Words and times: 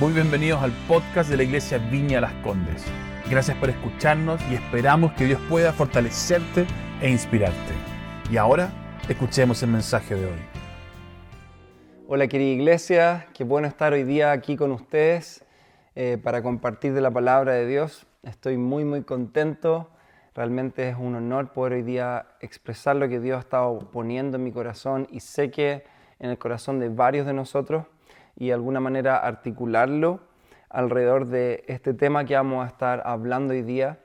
Muy 0.00 0.12
bienvenidos 0.12 0.60
al 0.60 0.72
podcast 0.88 1.30
de 1.30 1.36
la 1.36 1.44
Iglesia 1.44 1.78
Viña 1.78 2.20
Las 2.20 2.32
Condes. 2.42 2.84
Gracias 3.30 3.56
por 3.58 3.70
escucharnos 3.70 4.40
y 4.50 4.54
esperamos 4.54 5.12
que 5.12 5.24
Dios 5.24 5.40
pueda 5.48 5.72
fortalecerte 5.72 6.66
e 7.00 7.08
inspirarte. 7.08 7.72
Y 8.28 8.36
ahora, 8.36 8.72
escuchemos 9.08 9.62
el 9.62 9.70
mensaje 9.70 10.16
de 10.16 10.26
hoy. 10.26 10.38
Hola 12.08 12.26
querida 12.26 12.50
iglesia, 12.50 13.28
qué 13.34 13.44
bueno 13.44 13.68
estar 13.68 13.92
hoy 13.92 14.02
día 14.02 14.32
aquí 14.32 14.56
con 14.56 14.72
ustedes 14.72 15.44
eh, 15.94 16.18
para 16.20 16.42
compartir 16.42 16.92
de 16.92 17.00
la 17.00 17.12
palabra 17.12 17.52
de 17.52 17.64
Dios. 17.64 18.04
Estoy 18.24 18.56
muy 18.56 18.84
muy 18.84 19.04
contento, 19.04 19.92
realmente 20.34 20.88
es 20.88 20.96
un 20.98 21.14
honor 21.14 21.52
poder 21.52 21.74
hoy 21.74 21.82
día 21.82 22.26
expresar 22.40 22.96
lo 22.96 23.08
que 23.08 23.20
Dios 23.20 23.36
ha 23.36 23.40
estado 23.40 23.78
poniendo 23.92 24.38
en 24.38 24.42
mi 24.42 24.50
corazón 24.50 25.06
y 25.12 25.20
sé 25.20 25.52
que 25.52 25.84
en 26.18 26.30
el 26.30 26.38
corazón 26.38 26.80
de 26.80 26.88
varios 26.88 27.26
de 27.26 27.32
nosotros 27.32 27.86
y 28.36 28.48
de 28.48 28.52
alguna 28.54 28.80
manera 28.80 29.16
articularlo 29.16 30.20
alrededor 30.70 31.26
de 31.26 31.64
este 31.68 31.94
tema 31.94 32.24
que 32.24 32.34
vamos 32.34 32.64
a 32.64 32.68
estar 32.68 33.02
hablando 33.06 33.52
hoy 33.52 33.62
día, 33.62 34.00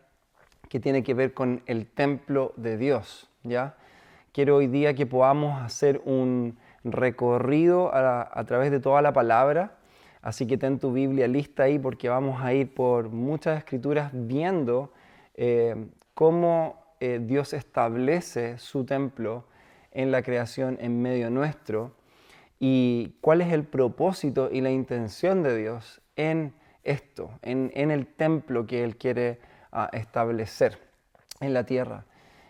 que 0.70 0.80
tiene 0.80 1.04
que 1.04 1.16
ver 1.16 1.34
con 1.34 1.64
el 1.66 1.88
templo 1.88 2.54
de 2.58 2.78
Dios. 2.78 3.30
¿ya? 3.44 3.76
Quiero 4.32 4.58
hoy 4.58 4.68
día 4.68 4.94
que 4.94 5.08
podamos 5.08 5.60
hacer 5.62 6.02
un 6.06 6.60
recorrido 6.84 7.92
a, 7.94 8.44
través 8.46 8.72
de 8.72 8.80
toda 8.80 9.02
la 9.02 9.12
palabra, 9.14 9.78
así 10.22 10.46
que 10.46 10.58
ten 10.58 10.80
tu 10.80 10.94
Biblia 10.94 11.28
lista 11.28 11.64
ahí 11.64 11.80
porque 11.80 12.08
vamos 12.08 12.42
a 12.42 12.54
ir 12.54 12.74
por 12.74 13.10
muchas 13.10 13.58
escrituras 13.58 14.12
viendo 14.14 14.94
eh, 15.36 15.76
cómo 16.14 16.84
eh, 17.00 17.20
Dios 17.22 17.54
establece 17.54 18.58
su 18.60 18.86
templo 18.86 19.46
en 19.92 20.12
la 20.12 20.22
creación 20.22 20.78
en 20.80 21.02
medio 21.02 21.30
nuestro 21.30 21.99
y 22.60 23.16
cuál 23.22 23.42
es 23.42 23.54
el 23.54 23.64
propósito 23.64 24.50
y 24.52 24.62
la 24.62 24.70
intención 24.70 25.44
de 25.44 25.58
Dios 25.58 26.02
en 26.18 26.54
esto, 26.84 27.32
en, 27.42 27.72
el 27.74 28.08
templo 28.08 28.68
que 28.68 28.84
Él 28.84 28.98
quiere 28.98 29.40
ah, 29.72 29.90
establecer 29.94 30.80
en 31.40 31.54
la 31.54 31.66
tierra. 31.66 32.06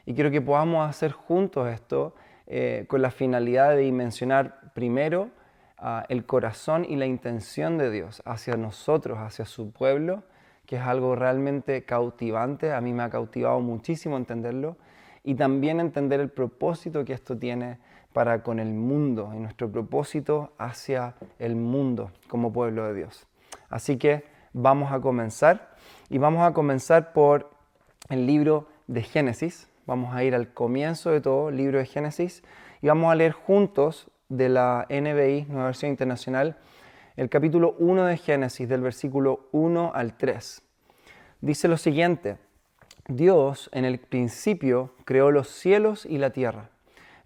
Y 0.06 0.16
quiero 0.16 0.31
que 0.31 0.42
podamos 0.42 0.89
hacer 0.89 1.11
juntos 1.11 1.69
esto 1.69 2.16
eh, 2.47 2.86
con 2.88 3.02
la 3.03 3.11
finalidad 3.11 3.69
de 3.69 3.78
dimensionar 3.78 4.73
primero 4.73 5.30
ah, 5.78 6.06
el 6.09 6.25
corazón 6.25 6.86
y 6.86 6.95
la 6.95 7.06
intención 7.06 7.78
de 7.78 7.91
Dios 7.91 8.23
hacia 8.25 8.56
nosotros, 8.56 9.19
hacia 9.19 9.45
su 9.45 9.72
pueblo, 9.72 10.23
que 10.66 10.78
es 10.78 10.81
algo 10.81 11.16
realmente 11.16 11.86
cautivante. 11.86 12.73
A 12.73 12.81
mí 12.81 12.94
me 12.94 13.03
ha 13.03 13.09
cautivado 13.12 13.59
muchísimo 13.59 14.17
entenderlo. 14.17 14.78
Y 15.23 15.36
también 15.36 15.80
entender 15.80 16.19
el 16.22 16.30
propósito 16.30 17.06
que 17.06 17.14
esto 17.14 17.38
tiene 17.38 17.78
para 18.20 18.44
con 18.44 18.59
el 18.59 18.73
mundo 18.73 19.31
y 19.34 19.39
nuestro 19.39 19.72
propósito 19.72 20.52
hacia 20.58 21.16
el 21.39 21.56
mundo 21.56 22.12
como 22.28 22.52
pueblo 22.52 22.84
de 22.84 22.94
Dios. 22.94 23.25
Así 23.70 23.95
que 23.95 24.25
vamos 24.52 24.92
a 24.92 25.00
comenzar 25.00 25.78
y 26.09 26.17
vamos 26.17 26.45
a 26.45 26.52
comenzar 26.52 27.14
por 27.14 27.50
el 28.09 28.28
libro 28.28 28.67
de 28.88 29.03
Génesis. 29.03 29.70
Vamos 29.86 30.14
a 30.14 30.25
ir 30.25 30.36
al 30.36 30.53
comienzo 30.53 31.12
de 31.12 31.22
todo, 31.22 31.47
el 31.47 31.56
libro 31.56 31.80
de 31.80 31.86
Génesis, 31.86 32.44
y 32.81 32.88
vamos 32.88 33.09
a 33.09 33.16
leer 33.16 33.31
juntos 33.31 34.12
de 34.28 34.50
la 34.50 34.86
NBI, 34.90 35.45
Nueva 35.47 35.67
Versión 35.67 35.90
Internacional, 35.90 36.58
el 37.16 37.30
capítulo 37.30 37.78
1 37.80 38.03
de 38.03 38.17
Génesis, 38.17 38.67
del 38.67 38.81
versículo 38.81 39.47
1 39.53 39.94
al 39.95 40.17
3. 40.17 40.62
Dice 41.40 41.70
lo 41.70 41.78
siguiente, 41.78 42.36
Dios 43.08 43.70
en 43.72 43.86
el 43.86 43.97
principio 43.97 44.94
creó 45.06 45.31
los 45.31 45.47
cielos 45.47 46.06
y 46.06 46.17
la 46.17 46.31
tierra. 46.31 46.70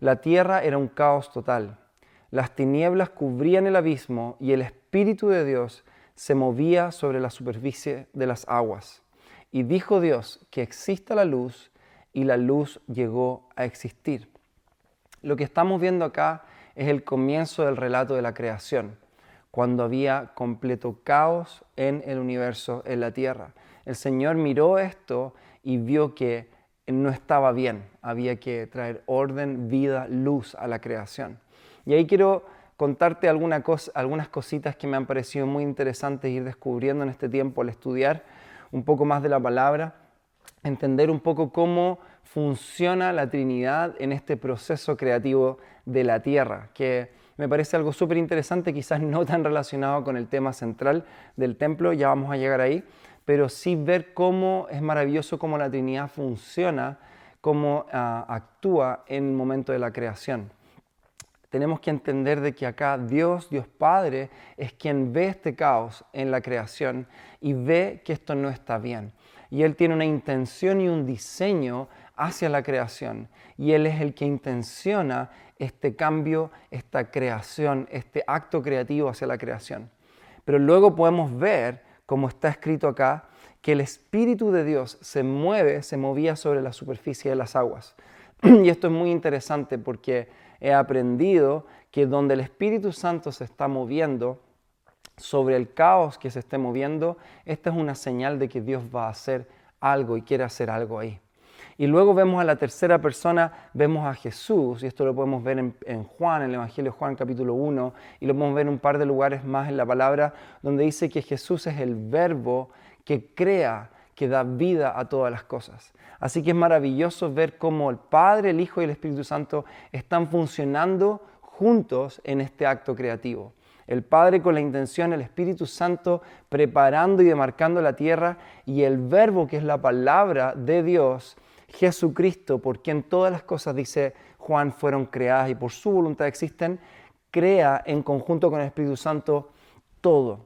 La 0.04 0.18
tierra 0.18 0.62
era 0.62 0.78
un 0.78 0.90
caos 0.90 1.32
total. 1.32 1.78
Las 2.30 2.58
tinieblas 2.58 3.12
cubrían 3.12 3.68
el 3.68 3.78
abismo 3.78 4.36
y 4.38 4.52
el 4.52 4.62
Espíritu 4.62 5.30
de 5.30 5.46
Dios 5.46 5.86
se 6.14 6.36
movía 6.36 6.92
sobre 6.92 7.22
la 7.22 7.30
superficie 7.30 8.08
de 8.12 8.28
las 8.28 8.46
aguas. 8.50 9.02
Y 9.50 9.64
dijo 9.64 10.02
Dios 10.02 10.46
que 10.52 10.62
exista 10.62 11.16
la 11.16 11.24
luz 11.24 11.72
y 12.12 12.26
la 12.26 12.36
luz 12.36 12.82
llegó 12.88 13.48
a 13.56 13.64
existir. 13.64 14.28
Lo 15.22 15.38
que 15.38 15.46
estamos 15.46 15.80
viendo 15.80 16.04
acá 16.04 16.44
es 16.76 16.90
el 16.90 17.06
comienzo 17.06 17.64
del 17.64 17.78
relato 17.78 18.14
de 18.14 18.24
la 18.24 18.34
creación, 18.34 18.98
cuando 19.52 19.84
había 19.84 20.32
completo 20.36 21.00
caos 21.06 21.64
en 21.78 22.04
el 22.06 22.20
universo, 22.20 22.84
en 22.86 23.00
la 23.00 23.12
tierra. 23.12 23.54
El 23.86 23.96
Señor 23.96 24.36
miró 24.36 24.80
esto 24.80 25.34
y 25.64 25.78
vio 25.78 26.14
que 26.14 26.52
no 26.88 27.10
estaba 27.10 27.52
bien, 27.52 27.86
había 28.02 28.40
que 28.40 28.68
traer 28.68 29.04
orden, 29.06 29.70
vida, 29.70 30.08
luz 30.10 30.56
a 30.56 30.68
la 30.68 30.80
creación. 30.80 31.40
Y 31.86 31.94
ahí 31.94 32.06
quiero 32.06 32.46
contarte 32.78 33.30
alguna 33.30 33.64
algunas 33.94 34.28
cositas 34.28 34.76
que 34.76 34.88
me 34.88 34.98
han 34.98 35.06
parecido 35.06 35.46
muy 35.46 35.64
interesantes 35.64 36.32
ir 36.32 36.44
descubriendo 36.44 37.04
en 37.04 37.10
este 37.10 37.30
tiempo 37.30 37.62
al 37.62 37.70
estudiar 37.70 38.24
un 38.72 38.84
poco 38.84 39.06
más 39.06 39.24
de 39.24 39.30
la 39.30 39.40
palabra, 39.40 39.96
entender 40.64 41.10
un 41.10 41.20
poco 41.20 41.52
cómo 41.52 42.00
funciona 42.24 43.14
la 43.14 43.30
Trinidad 43.30 43.96
en 44.00 44.12
este 44.12 44.38
proceso 44.38 44.98
creativo 44.98 45.60
de 45.86 46.04
la 46.04 46.22
tierra, 46.22 46.70
que 46.74 47.12
me 47.38 47.48
parece 47.50 47.76
algo 47.76 47.94
súper 47.94 48.18
interesante, 48.18 48.74
quizás 48.74 49.02
no 49.02 49.26
tan 49.26 49.44
relacionado 49.44 50.04
con 50.04 50.18
el 50.18 50.28
tema 50.28 50.54
central 50.54 51.06
del 51.36 51.56
templo, 51.56 51.94
ya 51.94 52.08
vamos 52.08 52.32
a 52.32 52.38
llegar 52.38 52.62
ahí, 52.62 52.84
pero 53.26 53.50
sí 53.50 53.76
ver 53.76 54.14
cómo 54.14 54.68
es 54.70 54.82
maravilloso 54.82 55.40
cómo 55.40 55.58
la 55.58 55.70
Trinidad 55.70 56.10
funciona, 56.10 57.00
cómo 57.42 57.86
ah, 57.92 58.26
actúa 58.28 59.04
en 59.08 59.30
el 59.30 59.34
momento 59.34 59.72
de 59.72 59.80
la 59.80 59.92
creación. 59.92 60.52
Tenemos 61.50 61.80
que 61.80 61.92
entender 61.92 62.42
de 62.42 62.56
que 62.56 62.66
acá 62.66 62.98
Dios, 62.98 63.50
Dios 63.50 63.68
Padre, 63.68 64.32
es 64.58 64.74
quien 64.74 65.14
ve 65.14 65.28
este 65.28 65.56
caos 65.56 66.04
en 66.12 66.32
la 66.32 66.42
creación 66.42 67.06
y 67.42 67.54
ve 67.54 68.02
que 68.04 68.14
esto 68.14 68.34
no 68.34 68.50
está 68.50 68.80
bien. 68.80 69.14
Y 69.52 69.62
Él 69.62 69.76
tiene 69.76 69.94
una 69.94 70.06
intención 70.06 70.82
y 70.82 70.90
un 70.90 71.06
diseño 71.06 71.90
hacia 72.16 72.50
la 72.50 72.64
creación. 72.64 73.30
Y 73.56 73.74
Él 73.74 73.86
es 73.86 74.02
el 74.02 74.16
que 74.16 74.26
intenciona 74.26 75.30
este 75.60 75.96
cambio, 75.96 76.50
esta 76.72 77.12
creación, 77.12 77.88
este 77.92 78.24
acto 78.26 78.64
creativo 78.64 79.10
hacia 79.10 79.28
la 79.28 79.38
creación. 79.38 79.92
Pero 80.46 80.58
luego 80.58 80.96
podemos 80.96 81.38
ver 81.38 81.84
como 82.14 82.28
está 82.28 82.50
escrito 82.50 82.88
acá, 82.88 83.24
que 83.64 83.72
el 83.72 83.82
Espíritu 83.82 84.52
de 84.52 84.64
Dios 84.64 85.00
se 85.02 85.24
mueve, 85.24 85.82
se 85.82 85.98
movía 85.98 86.36
sobre 86.36 86.62
la 86.62 86.72
superficie 86.72 87.32
de 87.32 87.36
las 87.36 87.56
aguas. 87.56 87.96
Y 88.44 88.70
esto 88.70 88.86
es 88.86 88.94
muy 88.94 89.10
interesante 89.10 89.80
porque 89.80 90.28
he 90.60 90.72
aprendido 90.72 91.66
que 91.90 92.06
donde 92.06 92.36
el 92.36 92.42
Espíritu 92.42 92.92
Santo 92.92 93.32
se 93.32 93.46
está 93.46 93.68
moviendo, 93.68 94.40
sobre 95.18 95.56
el 95.56 95.74
caos 95.74 96.20
que 96.20 96.30
se 96.30 96.38
esté 96.38 96.60
moviendo, 96.60 97.18
esta 97.46 97.72
es 97.72 97.76
una 97.76 97.96
señal 97.96 98.38
de 98.38 98.48
que 98.48 98.62
Dios 98.62 98.84
va 98.96 99.08
a 99.08 99.10
hacer 99.10 99.50
algo 99.80 100.16
y 100.16 100.22
quiere 100.22 100.44
hacer 100.44 100.70
algo 100.70 101.00
ahí. 101.00 101.20
Y 101.78 101.88
luego 101.88 102.14
vemos 102.14 102.40
a 102.40 102.44
la 102.44 102.56
tercera 102.56 103.00
persona, 103.00 103.70
vemos 103.74 104.06
a 104.06 104.14
Jesús, 104.14 104.84
y 104.84 104.88
esto 104.88 105.06
lo 105.06 105.16
podemos 105.16 105.44
ver 105.44 105.58
en, 105.58 106.04
Juan, 106.04 106.44
en 106.44 106.50
el 106.50 106.56
Evangelio 106.56 106.92
de 106.92 106.98
Juan 106.98 107.16
capítulo 107.16 107.54
1, 107.56 107.94
y 108.20 108.26
lo 108.28 108.34
podemos 108.34 108.56
ver 108.56 108.68
en 108.68 108.74
un 108.74 108.80
par 108.80 108.98
de 108.98 109.06
lugares 109.06 109.44
más 109.44 109.70
en 109.70 109.78
la 109.78 109.86
palabra, 109.86 110.34
donde 110.62 110.84
dice 110.84 111.10
que 111.10 111.22
Jesús 111.22 111.66
es 111.68 111.80
el 111.80 111.96
verbo 111.96 112.70
que 113.04 113.34
crea, 113.34 113.90
que 114.14 114.28
da 114.28 114.44
vida 114.44 114.98
a 114.98 115.10
todas 115.10 115.32
las 115.32 115.44
cosas. 115.44 115.94
Así 116.20 116.44
que 116.44 116.52
es 116.52 116.56
maravilloso 116.56 117.34
ver 117.34 117.58
cómo 117.58 117.90
el 117.90 117.98
Padre, 117.98 118.52
el 118.52 118.60
Hijo 118.60 118.82
y 118.82 118.84
el 118.84 118.92
Espíritu 118.92 119.24
Santo 119.24 119.66
están 119.92 120.30
funcionando 120.30 121.22
juntos 121.42 122.22
en 122.24 122.42
este 122.42 122.68
acto 122.68 122.96
creativo. 122.96 123.54
El 123.88 124.04
Padre 124.04 124.42
con 124.42 124.54
la 124.54 124.62
intención, 124.62 125.12
el 125.12 125.22
Espíritu 125.22 125.66
Santo 125.66 126.22
preparando 126.50 127.22
y 127.22 127.26
demarcando 127.26 127.82
la 127.82 127.96
tierra 127.96 128.38
y 128.66 128.84
el 128.84 128.98
verbo 128.98 129.48
que 129.48 129.58
es 129.58 129.64
la 129.64 129.82
palabra 129.82 130.54
de 130.56 130.84
Dios 130.84 131.36
Jesucristo, 131.74 132.60
por 132.60 132.82
quien 132.82 133.04
todas 133.04 133.32
las 133.32 133.44
cosas, 133.44 133.76
dice 133.76 134.14
Juan, 134.38 134.72
fueron 134.74 135.06
creadas 135.06 135.50
y 135.50 135.56
por 135.56 135.72
su 135.72 135.92
voluntad 135.92 136.28
existen, 136.28 136.80
crea 137.32 137.82
en 137.86 138.04
conjunto 138.04 138.50
con 138.50 138.60
el 138.60 138.68
Espíritu 138.68 138.96
Santo 138.96 139.50
todo. 140.00 140.46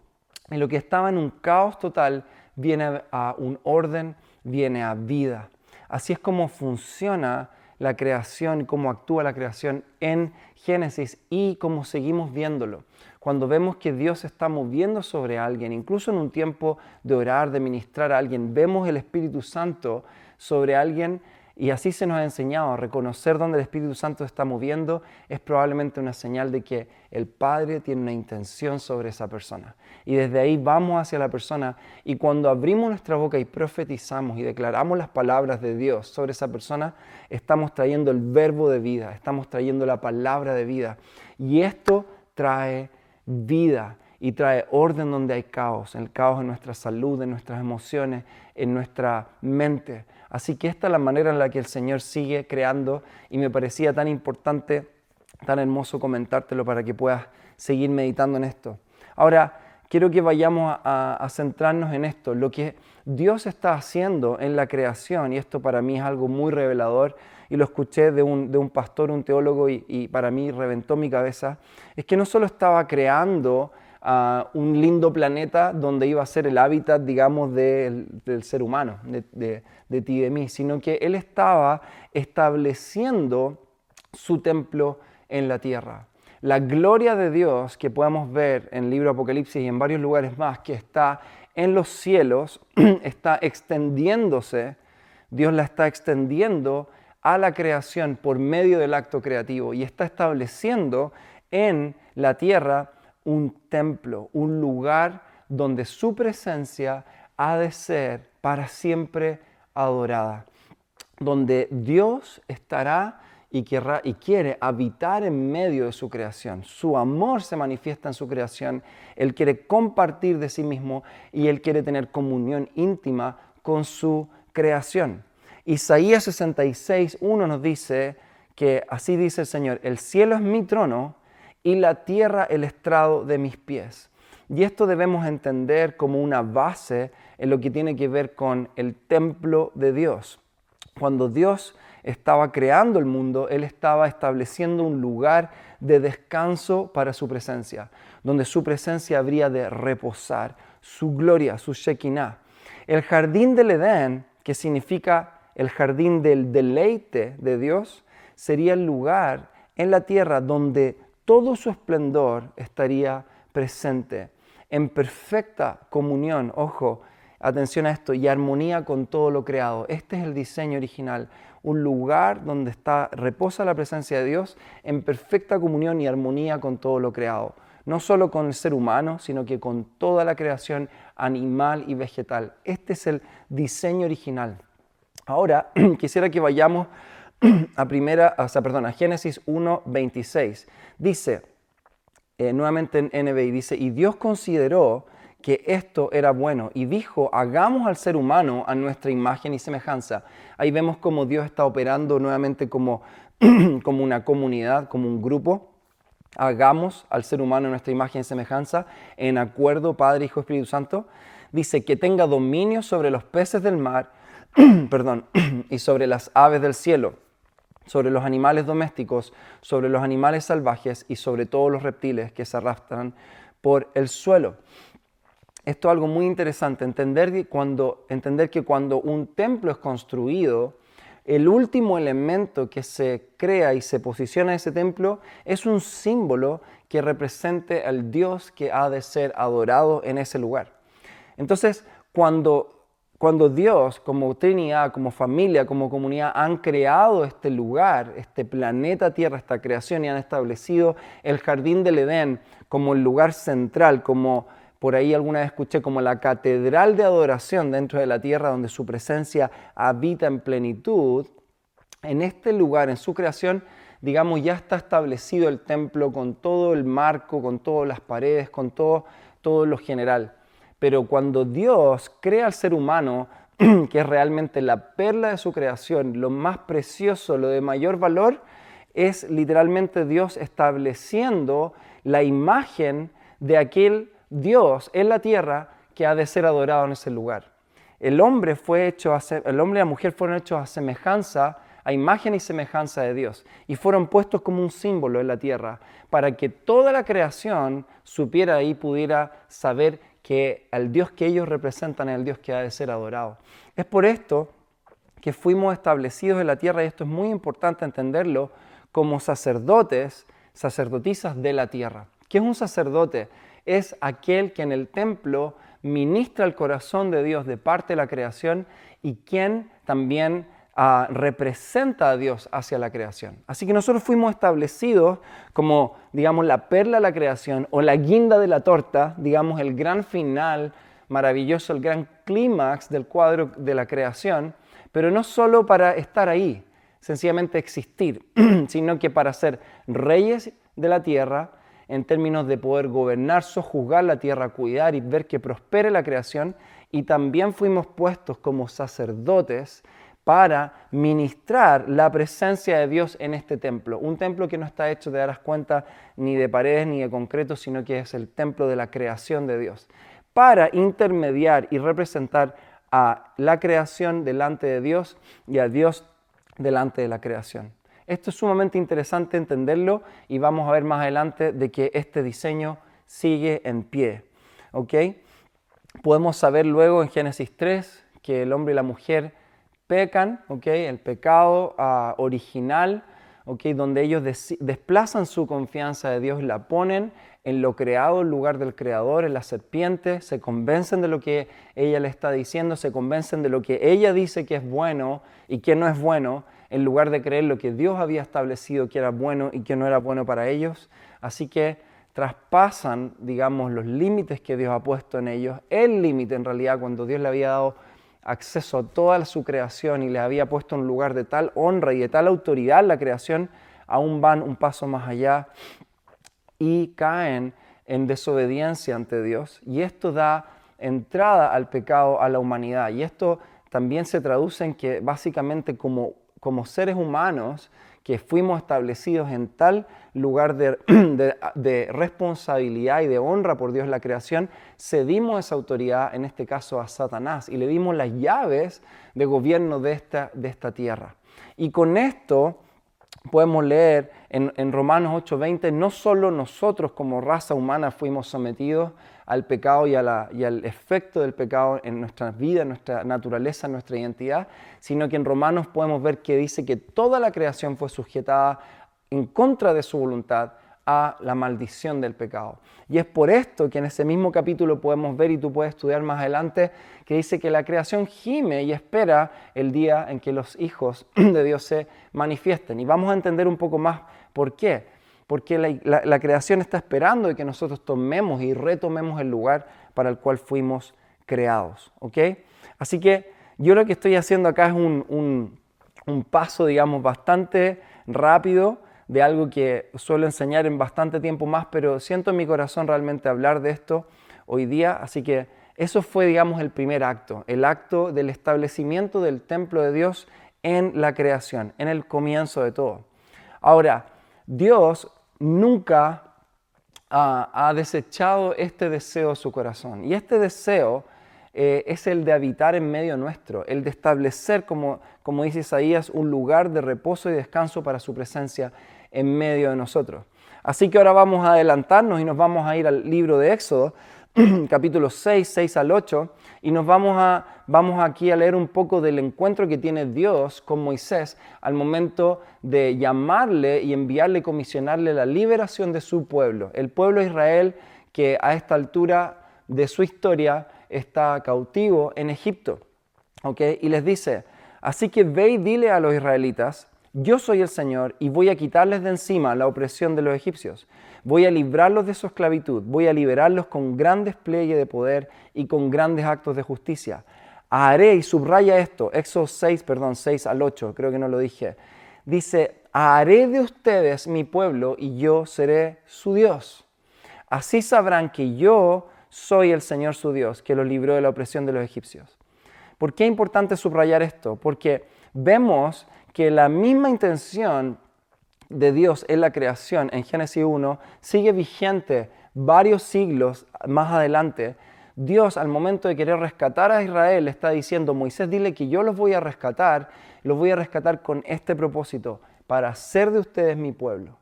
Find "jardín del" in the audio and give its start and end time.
153.01-153.71, 155.69-156.53, 251.39-251.99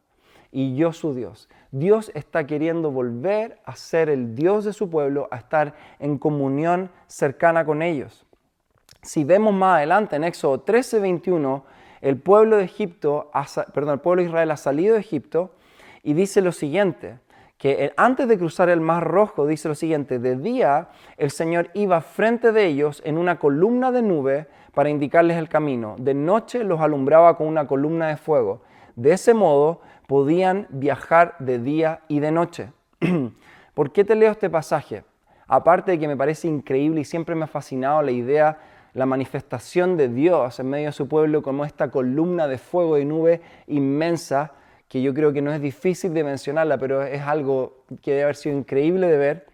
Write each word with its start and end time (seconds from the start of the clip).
y 0.52 0.76
yo 0.76 0.94
su 0.94 1.14
Dios. 1.14 1.50
Dios 1.72 2.12
está 2.16 2.48
queriendo 2.48 2.90
volver 2.90 3.60
a 3.66 3.76
ser 3.76 4.10
el 4.10 4.36
Dios 4.36 4.64
de 4.66 4.74
su 4.74 4.90
pueblo, 4.90 5.28
a 5.32 5.38
estar 5.38 5.76
en 6.00 6.18
comunión 6.18 6.90
cercana 7.08 7.66
con 7.66 7.82
ellos. 7.82 8.26
Si 9.02 9.24
vemos 9.24 9.54
más 9.54 9.78
adelante 9.78 10.16
en 10.16 10.24
Éxodo 10.24 10.62
13, 10.62 11.00
21, 11.00 11.66
el 12.06 12.18
pueblo 12.18 12.58
de 12.58 12.66
Egipto, 12.66 13.32
perdón, 13.74 13.94
el 13.94 14.00
pueblo 14.00 14.22
de 14.22 14.28
Israel 14.28 14.52
ha 14.52 14.58
salido 14.58 14.94
de 14.94 15.00
Egipto 15.00 15.56
y 16.04 16.14
dice 16.14 16.40
lo 16.40 16.52
siguiente, 16.52 17.18
que 17.58 17.94
antes 17.98 18.28
de 18.28 18.38
cruzar 18.38 18.70
el 18.70 18.80
Mar 18.80 19.04
Rojo 19.04 19.48
dice 19.48 19.68
lo 19.68 19.74
siguiente, 19.74 20.20
de 20.20 20.36
día 20.36 20.90
el 21.18 21.32
Señor 21.32 21.72
iba 21.74 22.02
frente 22.02 22.52
de 22.52 22.68
ellos 22.68 23.02
en 23.06 23.18
una 23.18 23.40
columna 23.40 23.92
de 23.92 24.04
nube 24.04 24.46
para 24.76 24.92
indicarles 24.92 25.38
el 25.38 25.50
camino, 25.50 25.96
de 25.98 26.14
noche 26.14 26.64
los 26.64 26.80
alumbraba 26.80 27.38
con 27.38 27.48
una 27.48 27.66
columna 27.66 28.10
de 28.10 28.18
fuego. 28.18 28.62
De 28.96 29.14
ese 29.14 29.34
modo 29.34 29.82
podían 30.06 30.68
viajar 30.70 31.36
de 31.40 31.58
día 31.58 32.02
y 32.08 32.20
de 32.20 32.32
noche. 32.32 32.72
¿Por 33.74 33.92
qué 33.92 34.04
te 34.04 34.14
leo 34.14 34.30
este 34.30 34.52
pasaje? 34.52 35.04
Aparte 35.48 35.94
de 35.94 36.00
que 36.00 36.08
me 36.08 36.16
parece 36.16 36.48
increíble 36.48 37.02
y 37.02 37.06
siempre 37.06 37.34
me 37.34 37.46
ha 37.46 37.48
fascinado 37.48 38.04
la 38.04 38.12
idea 38.12 38.60
la 38.96 39.06
manifestación 39.06 39.98
de 39.98 40.08
Dios 40.08 40.60
en 40.60 40.70
medio 40.70 40.88
de 40.88 40.92
su 40.94 41.08
pueblo 41.08 41.44
como 41.44 41.66
esta 41.66 41.92
columna 41.92 42.48
de 42.48 42.58
fuego 42.58 42.98
y 42.98 43.06
nube 43.06 43.42
inmensa 43.68 44.54
que 44.88 45.02
yo 45.02 45.14
creo 45.14 45.34
que 45.34 45.42
no 45.42 45.52
es 45.52 45.62
difícil 45.62 46.14
de 46.14 46.24
mencionarla, 46.24 46.78
pero 46.78 47.04
es 47.04 47.22
algo 47.22 47.84
que 48.02 48.12
debe 48.12 48.24
haber 48.24 48.36
sido 48.38 48.58
increíble 48.58 49.08
de 49.08 49.18
ver. 49.18 49.46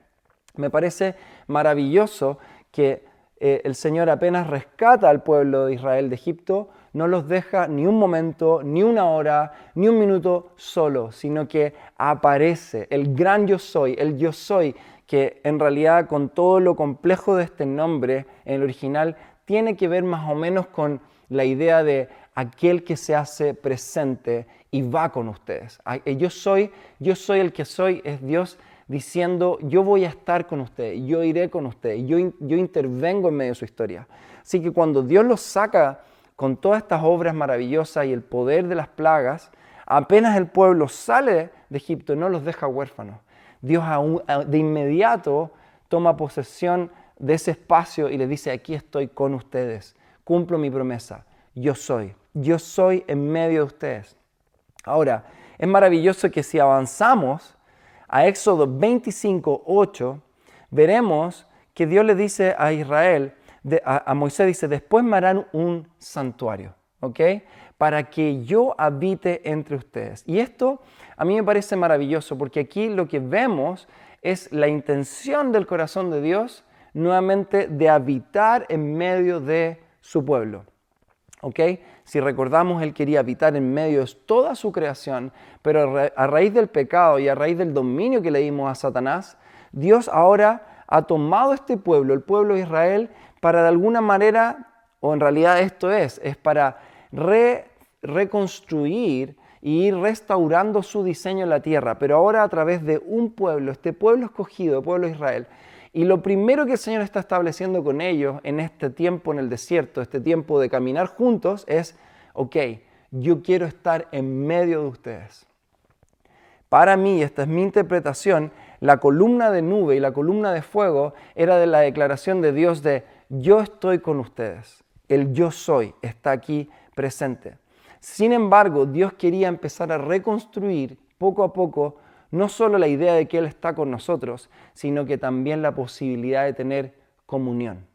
Me 0.55 0.69
parece 0.69 1.15
maravilloso 1.47 2.37
que 2.69 3.03
eh, 3.39 3.61
el 3.63 3.73
Señor 3.73 4.11
apenas 4.11 4.45
rescata 4.47 5.09
al 5.09 5.23
pueblo 5.23 5.65
de 5.65 5.73
Israel 5.73 6.09
de 6.09 6.15
Egipto, 6.15 6.69
no 6.93 7.07
los 7.07 7.27
deja 7.27 7.67
ni 7.67 7.87
un 7.87 7.97
momento, 7.97 8.61
ni 8.63 8.83
una 8.83 9.05
hora, 9.05 9.53
ni 9.73 9.87
un 9.87 9.97
minuto 9.97 10.51
solo, 10.55 11.11
sino 11.11 11.47
que 11.47 11.73
aparece 11.97 12.85
el 12.91 13.15
gran 13.15 13.47
yo 13.47 13.57
soy, 13.57 13.95
el 13.97 14.17
yo 14.17 14.31
soy, 14.31 14.75
que 15.11 15.41
en 15.43 15.59
realidad 15.59 16.07
con 16.07 16.29
todo 16.29 16.61
lo 16.61 16.77
complejo 16.77 17.35
de 17.35 17.43
este 17.43 17.65
nombre 17.65 18.27
en 18.45 18.55
el 18.55 18.63
original 18.63 19.17
tiene 19.45 19.75
que 19.75 19.87
ver 19.87 20.03
más 20.03 20.29
o 20.29 20.35
menos 20.35 20.67
con 20.67 21.01
la 21.29 21.45
idea 21.45 21.83
de 21.83 22.09
aquel 22.35 22.83
que 22.83 22.97
se 22.97 23.15
hace 23.15 23.53
presente 23.53 24.47
y 24.71 24.81
va 24.81 25.11
con 25.11 25.27
ustedes. 25.27 25.79
Eh, 26.05 26.15
yo 26.17 26.29
soy, 26.29 26.71
yo 26.99 27.15
soy 27.15 27.39
el 27.39 27.51
que 27.53 27.65
soy, 27.65 28.01
es 28.03 28.21
Dios 28.25 28.57
diciendo, 28.87 29.57
yo 29.61 29.83
voy 29.83 30.05
a 30.05 30.09
estar 30.09 30.47
con 30.47 30.61
ustedes, 30.61 31.01
yo 31.05 31.23
iré 31.23 31.49
con 31.49 31.65
ustedes, 31.65 32.05
yo, 32.05 32.17
yo 32.39 32.57
intervengo 32.57 33.29
en 33.29 33.35
medio 33.35 33.51
de 33.51 33.55
su 33.55 33.65
historia. 33.65 34.07
Así 34.41 34.61
que 34.61 34.71
cuando 34.71 35.03
Dios 35.03 35.25
los 35.25 35.41
saca 35.41 36.01
con 36.35 36.57
todas 36.57 36.79
estas 36.81 37.01
obras 37.03 37.33
maravillosas 37.33 38.05
y 38.05 38.13
el 38.13 38.21
poder 38.21 38.67
de 38.67 38.75
las 38.75 38.87
plagas, 38.87 39.51
apenas 39.85 40.35
el 40.37 40.47
pueblo 40.47 40.87
sale 40.87 41.51
de 41.69 41.77
Egipto, 41.77 42.15
no 42.15 42.29
los 42.29 42.43
deja 42.43 42.67
huérfanos. 42.67 43.17
Dios 43.61 43.83
de 44.47 44.57
inmediato 44.57 45.51
toma 45.87 46.17
posesión 46.17 46.91
de 47.21 47.35
ese 47.35 47.51
espacio 47.51 48.09
y 48.09 48.17
les 48.17 48.27
dice, 48.27 48.51
aquí 48.51 48.73
estoy 48.73 49.07
con 49.07 49.35
ustedes, 49.35 49.95
cumplo 50.23 50.57
mi 50.57 50.71
promesa, 50.71 51.25
yo 51.53 51.75
soy, 51.75 52.15
yo 52.33 52.57
soy 52.57 53.03
en 53.07 53.31
medio 53.31 53.59
de 53.59 53.65
ustedes. 53.67 54.17
Ahora, 54.83 55.25
es 55.57 55.67
maravilloso 55.67 56.31
que 56.31 56.41
si 56.41 56.57
avanzamos 56.57 57.55
a 58.07 58.25
Éxodo 58.25 58.67
25, 58.67 59.63
8, 59.65 60.19
veremos 60.71 61.45
que 61.75 61.85
Dios 61.85 62.03
le 62.03 62.15
dice 62.15 62.55
a 62.57 62.73
Israel, 62.73 63.35
a, 63.85 64.13
Moisés 64.15 64.47
dice, 64.47 64.67
después 64.67 65.03
me 65.03 65.17
harán 65.17 65.45
un 65.53 65.87
santuario, 65.99 66.73
¿ok? 67.01 67.19
Para 67.77 68.09
que 68.09 68.43
yo 68.43 68.73
habite 68.79 69.47
entre 69.47 69.75
ustedes. 69.75 70.23
Y 70.25 70.39
esto 70.39 70.81
a 71.15 71.25
mí 71.25 71.35
me 71.35 71.43
parece 71.43 71.75
maravilloso 71.75 72.35
porque 72.35 72.61
aquí 72.61 72.89
lo 72.89 73.07
que 73.07 73.19
vemos 73.19 73.87
es 74.23 74.51
la 74.51 74.67
intención 74.67 75.51
del 75.51 75.67
corazón 75.67 76.09
de 76.09 76.21
Dios 76.21 76.63
nuevamente 76.93 77.67
de 77.67 77.89
habitar 77.89 78.65
en 78.69 78.95
medio 78.95 79.39
de 79.39 79.81
su 80.01 80.23
pueblo. 80.25 80.65
¿Ok? 81.41 81.59
Si 82.03 82.19
recordamos, 82.19 82.83
Él 82.83 82.93
quería 82.93 83.21
habitar 83.21 83.55
en 83.55 83.73
medio 83.73 84.05
de 84.05 84.11
toda 84.25 84.55
su 84.55 84.71
creación, 84.71 85.31
pero 85.61 85.97
a 86.15 86.27
raíz 86.27 86.53
del 86.53 86.67
pecado 86.67 87.19
y 87.19 87.27
a 87.27 87.35
raíz 87.35 87.57
del 87.57 87.73
dominio 87.73 88.21
que 88.21 88.31
le 88.31 88.39
dimos 88.39 88.69
a 88.69 88.75
Satanás, 88.75 89.37
Dios 89.71 90.09
ahora 90.09 90.83
ha 90.87 91.03
tomado 91.03 91.53
este 91.53 91.77
pueblo, 91.77 92.13
el 92.13 92.21
pueblo 92.21 92.55
de 92.55 92.61
Israel, 92.61 93.09
para 93.39 93.63
de 93.63 93.69
alguna 93.69 94.01
manera, 94.01 94.67
o 94.99 95.13
en 95.13 95.19
realidad 95.19 95.59
esto 95.61 95.91
es, 95.91 96.19
es 96.23 96.35
para 96.35 96.79
reconstruir 98.01 99.37
y 99.61 99.87
ir 99.87 99.95
restaurando 99.95 100.83
su 100.83 101.03
diseño 101.03 101.43
en 101.43 101.49
la 101.49 101.61
tierra, 101.61 101.97
pero 101.97 102.17
ahora 102.17 102.43
a 102.43 102.49
través 102.49 102.83
de 102.83 103.01
un 103.05 103.31
pueblo, 103.31 103.71
este 103.71 103.93
pueblo 103.93 104.25
escogido, 104.25 104.79
el 104.79 104.83
pueblo 104.83 105.07
de 105.07 105.13
Israel. 105.13 105.47
Y 105.93 106.05
lo 106.05 106.21
primero 106.21 106.65
que 106.65 106.73
el 106.73 106.77
Señor 106.77 107.01
está 107.01 107.19
estableciendo 107.19 107.83
con 107.83 107.99
ellos 107.99 108.39
en 108.43 108.59
este 108.59 108.89
tiempo 108.89 109.33
en 109.33 109.39
el 109.39 109.49
desierto, 109.49 110.01
este 110.01 110.21
tiempo 110.21 110.59
de 110.59 110.69
caminar 110.69 111.07
juntos, 111.07 111.65
es, 111.67 111.97
ok, 112.33 112.55
yo 113.11 113.43
quiero 113.43 113.65
estar 113.65 114.07
en 114.11 114.45
medio 114.47 114.81
de 114.81 114.87
ustedes. 114.87 115.45
Para 116.69 116.95
mí, 116.95 117.21
esta 117.21 117.41
es 117.41 117.49
mi 117.49 117.61
interpretación, 117.61 118.53
la 118.79 118.97
columna 118.97 119.51
de 119.51 119.61
nube 119.61 119.97
y 119.97 119.99
la 119.99 120.13
columna 120.13 120.53
de 120.53 120.61
fuego 120.61 121.13
era 121.35 121.57
de 121.57 121.67
la 121.67 121.79
declaración 121.79 122.41
de 122.41 122.53
Dios 122.53 122.81
de 122.81 123.03
yo 123.27 123.59
estoy 123.59 123.99
con 123.99 124.19
ustedes. 124.19 124.83
El 125.09 125.33
yo 125.33 125.51
soy 125.51 125.93
está 126.01 126.31
aquí 126.31 126.69
presente. 126.95 127.57
Sin 127.99 128.31
embargo, 128.31 128.85
Dios 128.85 129.13
quería 129.13 129.49
empezar 129.49 129.91
a 129.91 129.97
reconstruir 129.97 130.97
poco 131.17 131.43
a 131.43 131.51
poco 131.51 131.97
no 132.31 132.49
solo 132.49 132.77
la 132.77 132.87
idea 132.87 133.13
de 133.13 133.27
que 133.27 133.37
Él 133.37 133.45
está 133.45 133.75
con 133.75 133.91
nosotros, 133.91 134.49
sino 134.73 135.05
que 135.05 135.17
también 135.17 135.61
la 135.61 135.75
posibilidad 135.75 136.45
de 136.45 136.53
tener 136.53 136.95
comunión. 137.25 137.85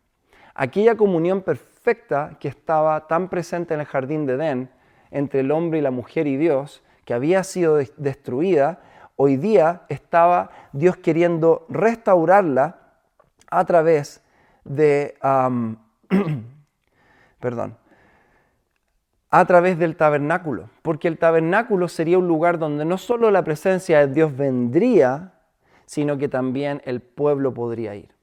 Aquella 0.55 0.94
comunión 0.94 1.42
perfecta 1.42 2.37
que 2.38 2.49
estaba 2.49 3.07
tan 3.07 3.29
presente 3.29 3.75
en 3.75 3.81
el 3.81 3.87
jardín 3.87 4.27
de 4.27 4.35
Edén 4.35 4.70
entre 5.11 5.40
el 5.40 5.51
hombre 5.51 5.79
y 5.79 5.83
la 5.83 5.90
mujer 5.90 6.27
y 6.27 6.37
Dios, 6.37 6.83
que 7.05 7.14
había 7.14 7.44
sido 7.44 7.77
destruida, 7.96 8.81
hoy 9.16 9.37
día 9.37 9.83
estaba 9.88 10.51
Dios 10.72 10.96
queriendo 10.96 11.66
restaurarla 11.68 12.81
a 13.51 13.64
través 13.64 14.22
de, 14.64 15.16
perdón, 17.40 17.77
a 19.31 19.45
través 19.45 19.79
del 19.79 19.97
tabernáculo, 19.97 20.71
porque 20.83 21.09
el 21.09 21.19
tabernáculo 21.19 21.89
sería 21.89 22.19
un 22.19 22.29
lugar 22.29 22.59
donde 22.59 22.85
no 22.85 22.99
solo 22.99 23.31
la 23.31 23.45
presencia 23.45 24.07
de 24.07 24.12
Dios 24.12 24.37
vendría, 24.37 25.33
sino 25.87 26.19
que 26.19 26.29
también 26.29 26.83
el 26.85 27.01
pueblo 27.01 27.53
podría 27.53 27.95
ir. 27.95 28.15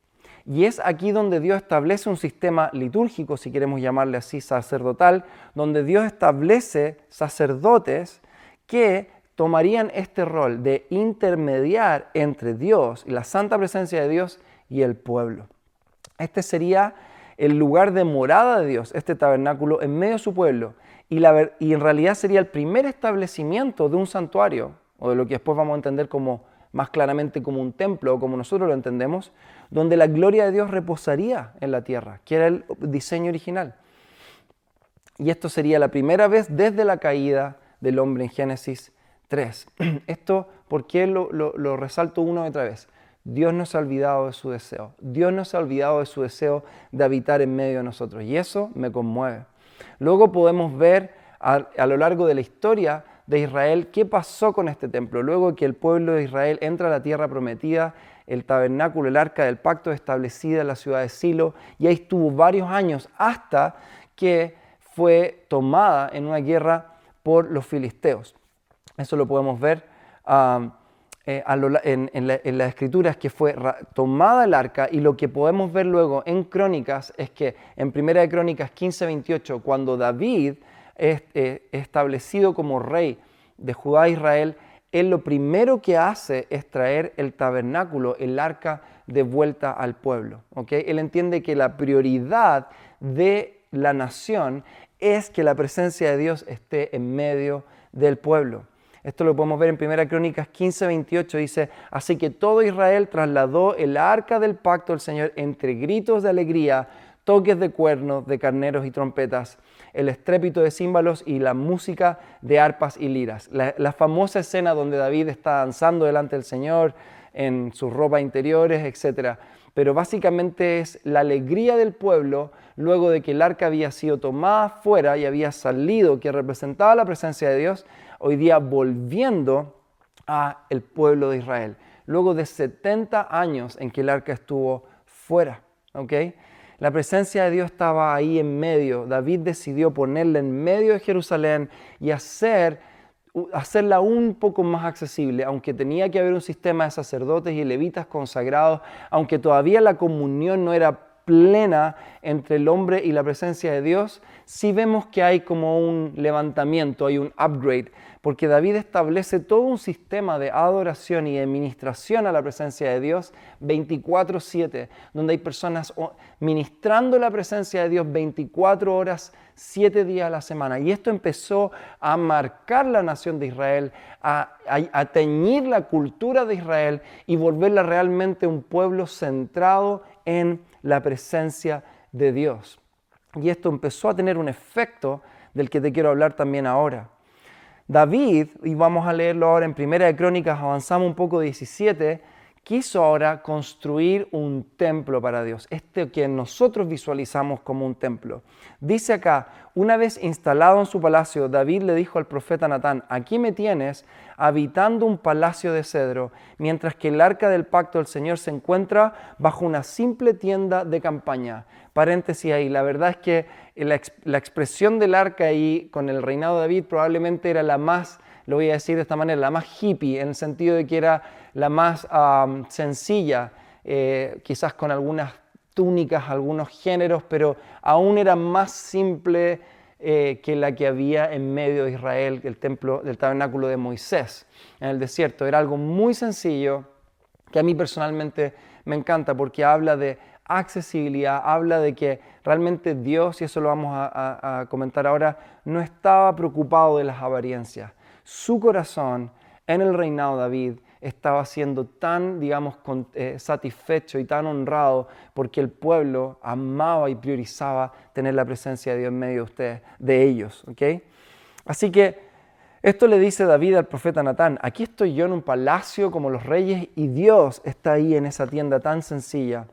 Y 0.45 0.65
es 0.65 0.81
aquí 0.83 1.11
donde 1.11 1.39
Dios 1.39 1.57
establece 1.57 2.09
un 2.09 2.17
sistema 2.17 2.69
litúrgico, 2.73 3.37
si 3.37 3.51
queremos 3.51 3.79
llamarle 3.81 4.17
así, 4.17 4.41
sacerdotal, 4.41 5.23
donde 5.55 5.83
Dios 5.83 6.05
establece 6.05 6.97
sacerdotes 7.07 8.21
que 8.67 9.09
tomarían 9.35 9.91
este 9.93 10.25
rol 10.25 10.61
de 10.61 10.85
intermediar 10.89 12.09
entre 12.13 12.53
Dios 12.53 13.03
y 13.07 13.11
la 13.11 13.23
santa 13.23 13.57
presencia 13.57 14.01
de 14.01 14.09
Dios 14.09 14.39
y 14.69 14.81
el 14.81 14.95
pueblo. 14.95 15.47
Este 16.17 16.43
sería 16.43 16.93
el 17.37 17.57
lugar 17.57 17.93
de 17.93 18.03
morada 18.03 18.59
de 18.59 18.67
Dios, 18.67 18.91
este 18.93 19.15
tabernáculo 19.15 19.81
en 19.81 19.97
medio 19.97 20.13
de 20.13 20.19
su 20.19 20.33
pueblo. 20.33 20.73
Y, 21.59 21.73
en 21.73 21.79
realidad 21.79 22.15
sería 22.15 22.39
el 22.39 22.47
primer 22.47 22.87
establecimiento 22.87 23.87
de 23.87 23.95
un 23.95 24.07
santuario, 24.07 24.71
o 24.97 25.11
de 25.11 25.15
lo 25.15 25.27
que 25.27 25.35
después 25.35 25.55
vamos 25.55 25.73
a 25.73 25.75
entender 25.75 26.09
como 26.09 26.43
más 26.71 26.89
claramente 26.89 27.43
como 27.43 27.61
un 27.61 27.71
templo, 27.71 28.15
o 28.15 28.19
como 28.19 28.35
nosotros 28.35 28.67
lo 28.67 28.73
entendemos, 28.73 29.31
donde 29.69 29.95
la 29.95 30.07
gloria 30.07 30.45
de 30.45 30.51
Dios 30.51 30.71
reposaría 30.71 31.53
en 31.61 31.69
la 31.69 31.83
tierra, 31.83 32.21
que 32.25 32.35
era 32.35 32.47
el 32.47 32.65
diseño 32.79 33.29
original. 33.29 33.75
Y 35.19 35.29
esto 35.29 35.49
sería 35.49 35.77
la 35.77 35.89
primera 35.89 36.27
vez 36.27 36.47
desde 36.49 36.83
la 36.83 36.97
caída 36.97 37.57
del 37.79 37.99
hombre 37.99 38.23
en 38.23 38.31
Génesis 38.31 38.91
3. 39.27 39.67
Esto, 40.07 40.47
¿por 40.67 40.87
qué 40.87 41.05
lo, 41.05 41.31
lo 41.31 41.77
resalto 41.77 42.23
una 42.23 42.45
y 42.45 42.49
otra 42.49 42.63
vez? 42.63 42.87
Dios 43.23 43.53
no 43.53 43.67
se 43.67 43.77
ha 43.77 43.81
olvidado 43.81 44.25
de 44.25 44.33
su 44.33 44.49
deseo. 44.49 44.95
Dios 44.99 45.31
no 45.31 45.45
se 45.45 45.57
ha 45.57 45.59
olvidado 45.59 45.99
de 45.99 46.07
su 46.07 46.23
deseo 46.23 46.63
de 46.91 47.03
habitar 47.03 47.41
en 47.41 47.55
medio 47.55 47.77
de 47.77 47.83
nosotros. 47.83 48.23
Y 48.23 48.35
eso 48.35 48.71
me 48.73 48.91
conmueve. 48.91 49.45
Luego 49.99 50.31
podemos 50.31 50.77
ver 50.77 51.13
a, 51.39 51.85
lo 51.85 51.97
largo 51.97 52.25
de 52.25 52.35
la 52.35 52.41
historia 52.41 53.03
de 53.27 53.39
Israel 53.39 53.87
qué 53.91 54.05
pasó 54.05 54.53
con 54.53 54.67
este 54.67 54.87
templo. 54.87 55.23
Luego 55.23 55.55
que 55.55 55.65
el 55.65 55.73
pueblo 55.73 56.13
de 56.13 56.23
Israel 56.23 56.57
entra 56.61 56.87
a 56.87 56.91
la 56.91 57.03
tierra 57.03 57.27
prometida, 57.27 57.93
el 58.27 58.45
tabernáculo, 58.45 59.09
el 59.09 59.17
arca 59.17 59.45
del 59.45 59.57
pacto 59.57 59.91
establecida 59.91 60.61
en 60.61 60.67
la 60.67 60.75
ciudad 60.75 61.01
de 61.01 61.09
Silo, 61.09 61.53
y 61.77 61.87
ahí 61.87 61.95
estuvo 61.95 62.31
varios 62.31 62.69
años 62.69 63.09
hasta 63.17 63.75
que 64.15 64.55
fue 64.79 65.45
tomada 65.49 66.09
en 66.13 66.27
una 66.27 66.37
guerra 66.37 66.93
por 67.23 67.51
los 67.51 67.65
filisteos. 67.65 68.35
Eso 68.97 69.15
lo 69.15 69.27
podemos 69.27 69.59
ver. 69.59 69.83
Um, 70.25 70.71
eh, 71.25 71.43
en, 71.83 72.57
las 72.57 72.69
escrituras 72.69 73.15
que 73.15 73.29
fue 73.29 73.55
tomada 73.93 74.43
el 74.43 74.53
arca 74.53 74.89
y 74.91 74.99
lo 74.99 75.15
que 75.15 75.29
podemos 75.29 75.71
ver 75.71 75.85
luego 75.85 76.23
en 76.25 76.43
Crónicas 76.43 77.13
es 77.17 77.29
que 77.29 77.55
en 77.75 77.91
Primera 77.91 78.21
de 78.21 78.29
Crónicas 78.29 78.71
15:28, 78.71 79.61
cuando 79.61 79.95
David 79.95 80.55
es 80.95 81.23
eh, 81.33 81.67
establecido 81.71 82.53
como 82.53 82.79
rey 82.79 83.17
de 83.57 83.73
Judá 83.73 84.07
e 84.07 84.11
Israel, 84.11 84.57
él 84.91 85.09
lo 85.09 85.23
primero 85.23 85.81
que 85.81 85.97
hace 85.97 86.45
es 86.49 86.69
traer 86.69 87.13
el 87.17 87.33
tabernáculo, 87.33 88.15
el 88.17 88.37
arca, 88.37 88.81
de 89.07 89.23
vuelta 89.23 89.71
al 89.71 89.95
pueblo. 89.95 90.43
¿okay? 90.53 90.85
Él 90.87 90.99
entiende 90.99 91.41
que 91.41 91.55
la 91.55 91.77
prioridad 91.77 92.67
de 92.99 93.59
la 93.71 93.93
nación 93.93 94.63
es 94.99 95.29
que 95.29 95.43
la 95.43 95.55
presencia 95.55 96.11
de 96.11 96.17
Dios 96.17 96.45
esté 96.47 96.95
en 96.95 97.15
medio 97.15 97.63
del 97.91 98.17
pueblo. 98.17 98.65
Esto 99.03 99.25
lo 99.25 99.35
podemos 99.35 99.59
ver 99.59 99.69
en 99.69 99.91
1 99.91 100.07
Crónicas 100.07 100.47
15, 100.47 100.87
28. 100.87 101.37
Dice, 101.37 101.69
así 101.91 102.15
que 102.15 102.29
todo 102.29 102.61
Israel 102.61 103.09
trasladó 103.09 103.75
el 103.75 103.97
arca 103.97 104.39
del 104.39 104.55
pacto 104.55 104.93
del 104.93 105.01
Señor 105.01 105.33
entre 105.35 105.73
gritos 105.73 106.23
de 106.23 106.29
alegría, 106.29 106.87
toques 107.25 107.59
de 107.59 107.71
cuernos, 107.71 108.25
de 108.27 108.39
carneros 108.39 108.85
y 108.85 108.91
trompetas, 108.91 109.57
el 109.91 110.07
estrépito 110.07 110.61
de 110.61 110.71
címbalos 110.71 111.23
y 111.25 111.39
la 111.39 111.53
música 111.53 112.19
de 112.41 112.59
arpas 112.59 112.97
y 112.97 113.09
liras. 113.09 113.49
La, 113.51 113.91
famosa 113.91 114.39
escena 114.39 114.73
donde 114.73 114.97
David 114.97 115.27
está 115.27 115.57
danzando 115.57 116.05
delante 116.05 116.37
del 116.37 116.45
Señor 116.45 116.93
en 117.33 117.73
sus 117.73 117.91
ropas 117.91 118.21
interiores, 118.21 118.83
etc. 118.83 119.37
Pero 119.73 119.93
básicamente 119.93 120.79
es 120.79 120.99
la 121.03 121.21
alegría 121.21 121.75
del 121.75 121.93
pueblo 121.93 122.51
luego 122.75 123.09
de 123.09 123.21
que 123.21 123.31
el 123.31 123.41
arca 123.41 123.67
había 123.67 123.91
sido 123.91 124.19
tomada 124.19 124.69
fuera 124.69 125.17
y 125.17 125.25
había 125.25 125.51
salido, 125.51 126.19
que 126.19 126.31
representaba 126.31 126.95
la 126.95 127.05
presencia 127.05 127.49
de 127.49 127.57
Dios, 127.57 127.85
hoy 128.25 128.37
día 128.37 128.57
volviendo 128.57 129.75
a 130.25 130.65
el 130.69 130.81
pueblo 130.81 131.29
de 131.29 131.39
Israel. 131.39 131.75
Luego 132.05 132.33
de 132.33 132.45
70 132.45 133.27
años 133.29 133.77
en 133.81 133.91
que 133.91 133.99
el 133.99 134.09
arca 134.09 134.31
estuvo 134.31 134.85
fuera. 135.05 135.61
¿okay? 135.93 136.33
La 136.79 136.89
presencia 136.89 137.43
de 137.43 137.51
Dios 137.51 137.65
estaba 137.71 138.15
ahí 138.15 138.39
en 138.39 138.61
medio. 138.61 139.05
David 139.05 139.41
decidió 139.41 139.93
ponerla 139.93 140.39
en 140.39 140.63
medio 140.63 140.93
de 140.93 141.01
Jerusalén 141.01 141.69
y 141.99 142.11
hacer, 142.11 142.79
hacerla 143.51 143.99
un 143.99 144.35
poco 144.35 144.63
más 144.63 144.85
accesible, 144.85 145.43
aunque 145.43 145.73
tenía 145.73 146.07
que 146.07 146.19
haber 146.19 146.33
un 146.33 146.41
sistema 146.41 146.85
de 146.85 146.91
sacerdotes 146.91 147.53
y 147.53 147.65
levitas 147.65 148.05
consagrados, 148.05 148.79
aunque 149.09 149.37
todavía 149.37 149.81
la 149.81 149.97
comunión 149.97 150.63
no 150.63 150.71
era 150.71 151.13
plena 151.25 151.95
entre 152.21 152.57
el 152.57 152.67
hombre 152.67 153.01
y 153.03 153.11
la 153.11 153.23
presencia 153.23 153.71
de 153.71 153.81
Dios, 153.81 154.21
sí 154.45 154.71
vemos 154.71 155.05
que 155.07 155.23
hay 155.23 155.41
como 155.41 155.79
un 155.79 156.13
levantamiento, 156.15 157.05
hay 157.05 157.17
un 157.17 157.33
upgrade, 157.39 157.91
porque 158.23 158.47
David 158.47 158.77
establece 158.77 159.41
todo 159.41 159.59
un 159.59 159.77
sistema 159.77 160.39
de 160.39 160.49
adoración 160.49 161.27
y 161.27 161.37
de 161.37 161.45
ministración 161.45 162.25
a 162.25 162.31
la 162.31 162.41
presencia 162.41 162.89
de 162.89 163.01
Dios 163.01 163.33
24/7, 163.59 164.87
donde 165.11 165.33
hay 165.33 165.37
personas 165.39 165.93
ministrando 166.39 167.19
la 167.19 167.29
presencia 167.29 167.83
de 167.83 167.89
Dios 167.89 168.09
24 168.09 168.95
horas, 168.95 169.33
7 169.55 170.05
días 170.05 170.27
a 170.27 170.29
la 170.29 170.39
semana. 170.39 170.79
Y 170.79 170.89
esto 170.93 171.09
empezó 171.09 171.73
a 171.99 172.15
marcar 172.15 172.85
la 172.85 173.03
nación 173.03 173.39
de 173.39 173.47
Israel, 173.47 173.91
a, 174.21 174.53
a 174.69 175.05
teñir 175.07 175.67
la 175.67 175.81
cultura 175.81 176.45
de 176.45 176.55
Israel 176.55 177.01
y 177.27 177.35
volverla 177.35 177.83
realmente 177.83 178.47
un 178.47 178.63
pueblo 178.63 179.05
centrado 179.05 180.03
en 180.23 180.61
la 180.81 181.01
presencia 181.01 181.83
de 182.13 182.31
Dios. 182.31 182.79
Y 183.35 183.49
esto 183.49 183.67
empezó 183.67 184.07
a 184.07 184.15
tener 184.15 184.37
un 184.37 184.47
efecto 184.47 185.21
del 185.53 185.69
que 185.69 185.81
te 185.81 185.91
quiero 185.91 186.11
hablar 186.11 186.37
también 186.37 186.65
ahora. 186.65 187.09
David, 187.87 188.47
y 188.63 188.75
vamos 188.75 189.05
a 189.07 189.13
leerlo 189.13 189.47
ahora 189.47 189.65
en 189.65 189.73
Primera 189.73 190.05
de 190.05 190.15
Crónicas, 190.15 190.57
avanzamos 190.57 191.05
un 191.05 191.15
poco 191.15 191.41
17, 191.41 192.21
quiso 192.63 193.03
ahora 193.03 193.41
construir 193.41 194.29
un 194.31 194.65
templo 194.77 195.21
para 195.21 195.43
Dios, 195.43 195.67
este 195.69 196.09
que 196.09 196.29
nosotros 196.29 196.87
visualizamos 196.87 197.59
como 197.59 197.85
un 197.85 197.95
templo. 197.95 198.41
Dice 198.79 199.11
acá, 199.11 199.49
una 199.75 199.97
vez 199.97 200.17
instalado 200.23 200.79
en 200.79 200.85
su 200.85 201.01
palacio, 201.01 201.49
David 201.49 201.83
le 201.83 201.95
dijo 201.95 202.19
al 202.19 202.25
profeta 202.25 202.69
Natán, 202.69 203.03
aquí 203.09 203.37
me 203.37 203.51
tienes 203.51 204.05
habitando 204.37 205.05
un 205.05 205.17
palacio 205.17 205.73
de 205.73 205.83
cedro, 205.83 206.31
mientras 206.57 206.95
que 206.95 207.09
el 207.09 207.21
arca 207.21 207.49
del 207.49 207.65
pacto 207.65 207.97
del 207.97 208.07
Señor 208.07 208.37
se 208.37 208.51
encuentra 208.51 209.35
bajo 209.37 209.65
una 209.65 209.83
simple 209.83 210.33
tienda 210.33 210.85
de 210.85 211.01
campaña. 211.01 211.65
Paréntesis 211.93 212.51
ahí, 212.51 212.69
la 212.69 212.81
verdad 212.81 213.09
es 213.09 213.17
que 213.17 213.45
la, 213.75 213.95
expresión 214.37 214.99
del 214.99 215.15
arca 215.15 215.45
ahí 215.45 215.89
con 215.91 216.09
el 216.09 216.21
reinado 216.21 216.55
de 216.55 216.61
David 216.61 216.85
probablemente 216.85 217.49
era 217.49 217.63
la 217.63 217.77
más 217.77 218.19
lo 218.45 218.57
voy 218.57 218.69
a 218.69 218.73
decir 218.73 218.97
de 218.97 219.03
esta 219.03 219.15
manera, 219.15 219.39
la 219.39 219.51
más 219.51 219.81
hippie, 219.81 220.19
en 220.19 220.29
el 220.29 220.35
sentido 220.35 220.75
de 220.75 220.85
que 220.85 220.97
era 220.97 221.23
la 221.53 221.69
más 221.69 222.07
sencilla, 222.67 223.53
eh, 223.85 224.41
quizás 224.43 224.73
con 224.73 224.91
algunas 224.91 225.33
túnicas, 225.73 226.29
algunos 226.29 226.69
géneros, 226.69 227.23
pero 227.23 227.55
aún 227.81 228.17
era 228.17 228.35
más 228.35 228.71
simple 228.71 229.61
eh, 230.03 230.41
que 230.43 230.55
la 230.55 230.75
que 230.75 230.87
había 230.87 231.33
en 231.33 231.53
medio 231.53 231.85
de 231.85 231.91
Israel, 231.93 232.41
el 232.43 232.57
templo 232.57 233.01
del 233.03 233.17
tabernáculo 233.17 233.67
de 233.67 233.77
Moisés 233.77 234.45
en 234.79 234.89
el 234.89 234.99
desierto. 234.99 235.45
Era 235.45 235.59
algo 235.59 235.77
muy 235.77 236.13
sencillo 236.13 236.83
que 237.51 237.59
a 237.59 237.63
mí 237.63 237.73
personalmente 237.73 238.53
me 238.85 238.95
encanta 238.95 239.35
porque 239.35 239.63
habla 239.63 239.95
de 239.95 240.17
accesibilidad, 240.45 241.41
habla 241.43 241.79
de 241.79 241.93
que 241.93 242.19
realmente 242.43 242.95
Dios, 242.95 243.41
y 243.41 243.45
eso 243.45 243.61
lo 243.61 243.69
vamos 243.69 243.91
a 243.95 244.65
comentar 244.69 245.07
ahora, 245.07 245.61
no 245.63 245.79
estaba 245.79 246.35
preocupado 246.35 246.97
de 246.97 247.05
las 247.05 247.21
apariencias 247.21 247.91
su 248.23 248.59
corazón 248.59 249.31
en 249.67 249.81
el 249.81 249.93
reinado 249.93 250.37
de 250.37 250.41
David 250.41 250.73
estaba 251.03 251.43
siendo 251.45 251.85
tan, 251.85 252.39
digamos, 252.39 252.75
eh, 253.13 253.35
satisfecho 253.37 254.17
y 254.19 254.25
tan 254.25 254.45
honrado 254.45 255.07
porque 255.33 255.59
el 255.59 255.69
pueblo 255.69 256.39
amaba 256.41 257.09
y 257.09 257.15
priorizaba 257.15 257.91
tener 258.13 258.33
la 258.33 258.45
presencia 258.45 258.93
de 258.93 258.99
Dios 258.99 259.09
en 259.09 259.19
medio 259.19 259.35
de 259.35 259.41
ustedes, 259.41 259.81
de 259.99 260.23
ellos. 260.23 260.63
Así 261.65 261.91
que 261.91 262.19
esto 262.81 263.07
le 263.07 263.19
dice 263.19 263.45
David 263.45 263.75
al 263.75 263.85
profeta 263.87 264.23
Natán, 264.23 264.59
aquí 264.61 264.83
estoy 264.83 265.13
yo 265.13 265.25
en 265.25 265.33
un 265.33 265.41
palacio 265.41 266.09
como 266.09 266.29
los 266.29 266.43
reyes 266.43 266.89
y 266.95 267.07
Dios 267.07 267.61
está 267.65 267.93
ahí 267.93 268.15
en 268.15 268.25
esa 268.25 268.47
tienda 268.47 268.79
tan 268.79 269.01
sencilla. 269.01 269.67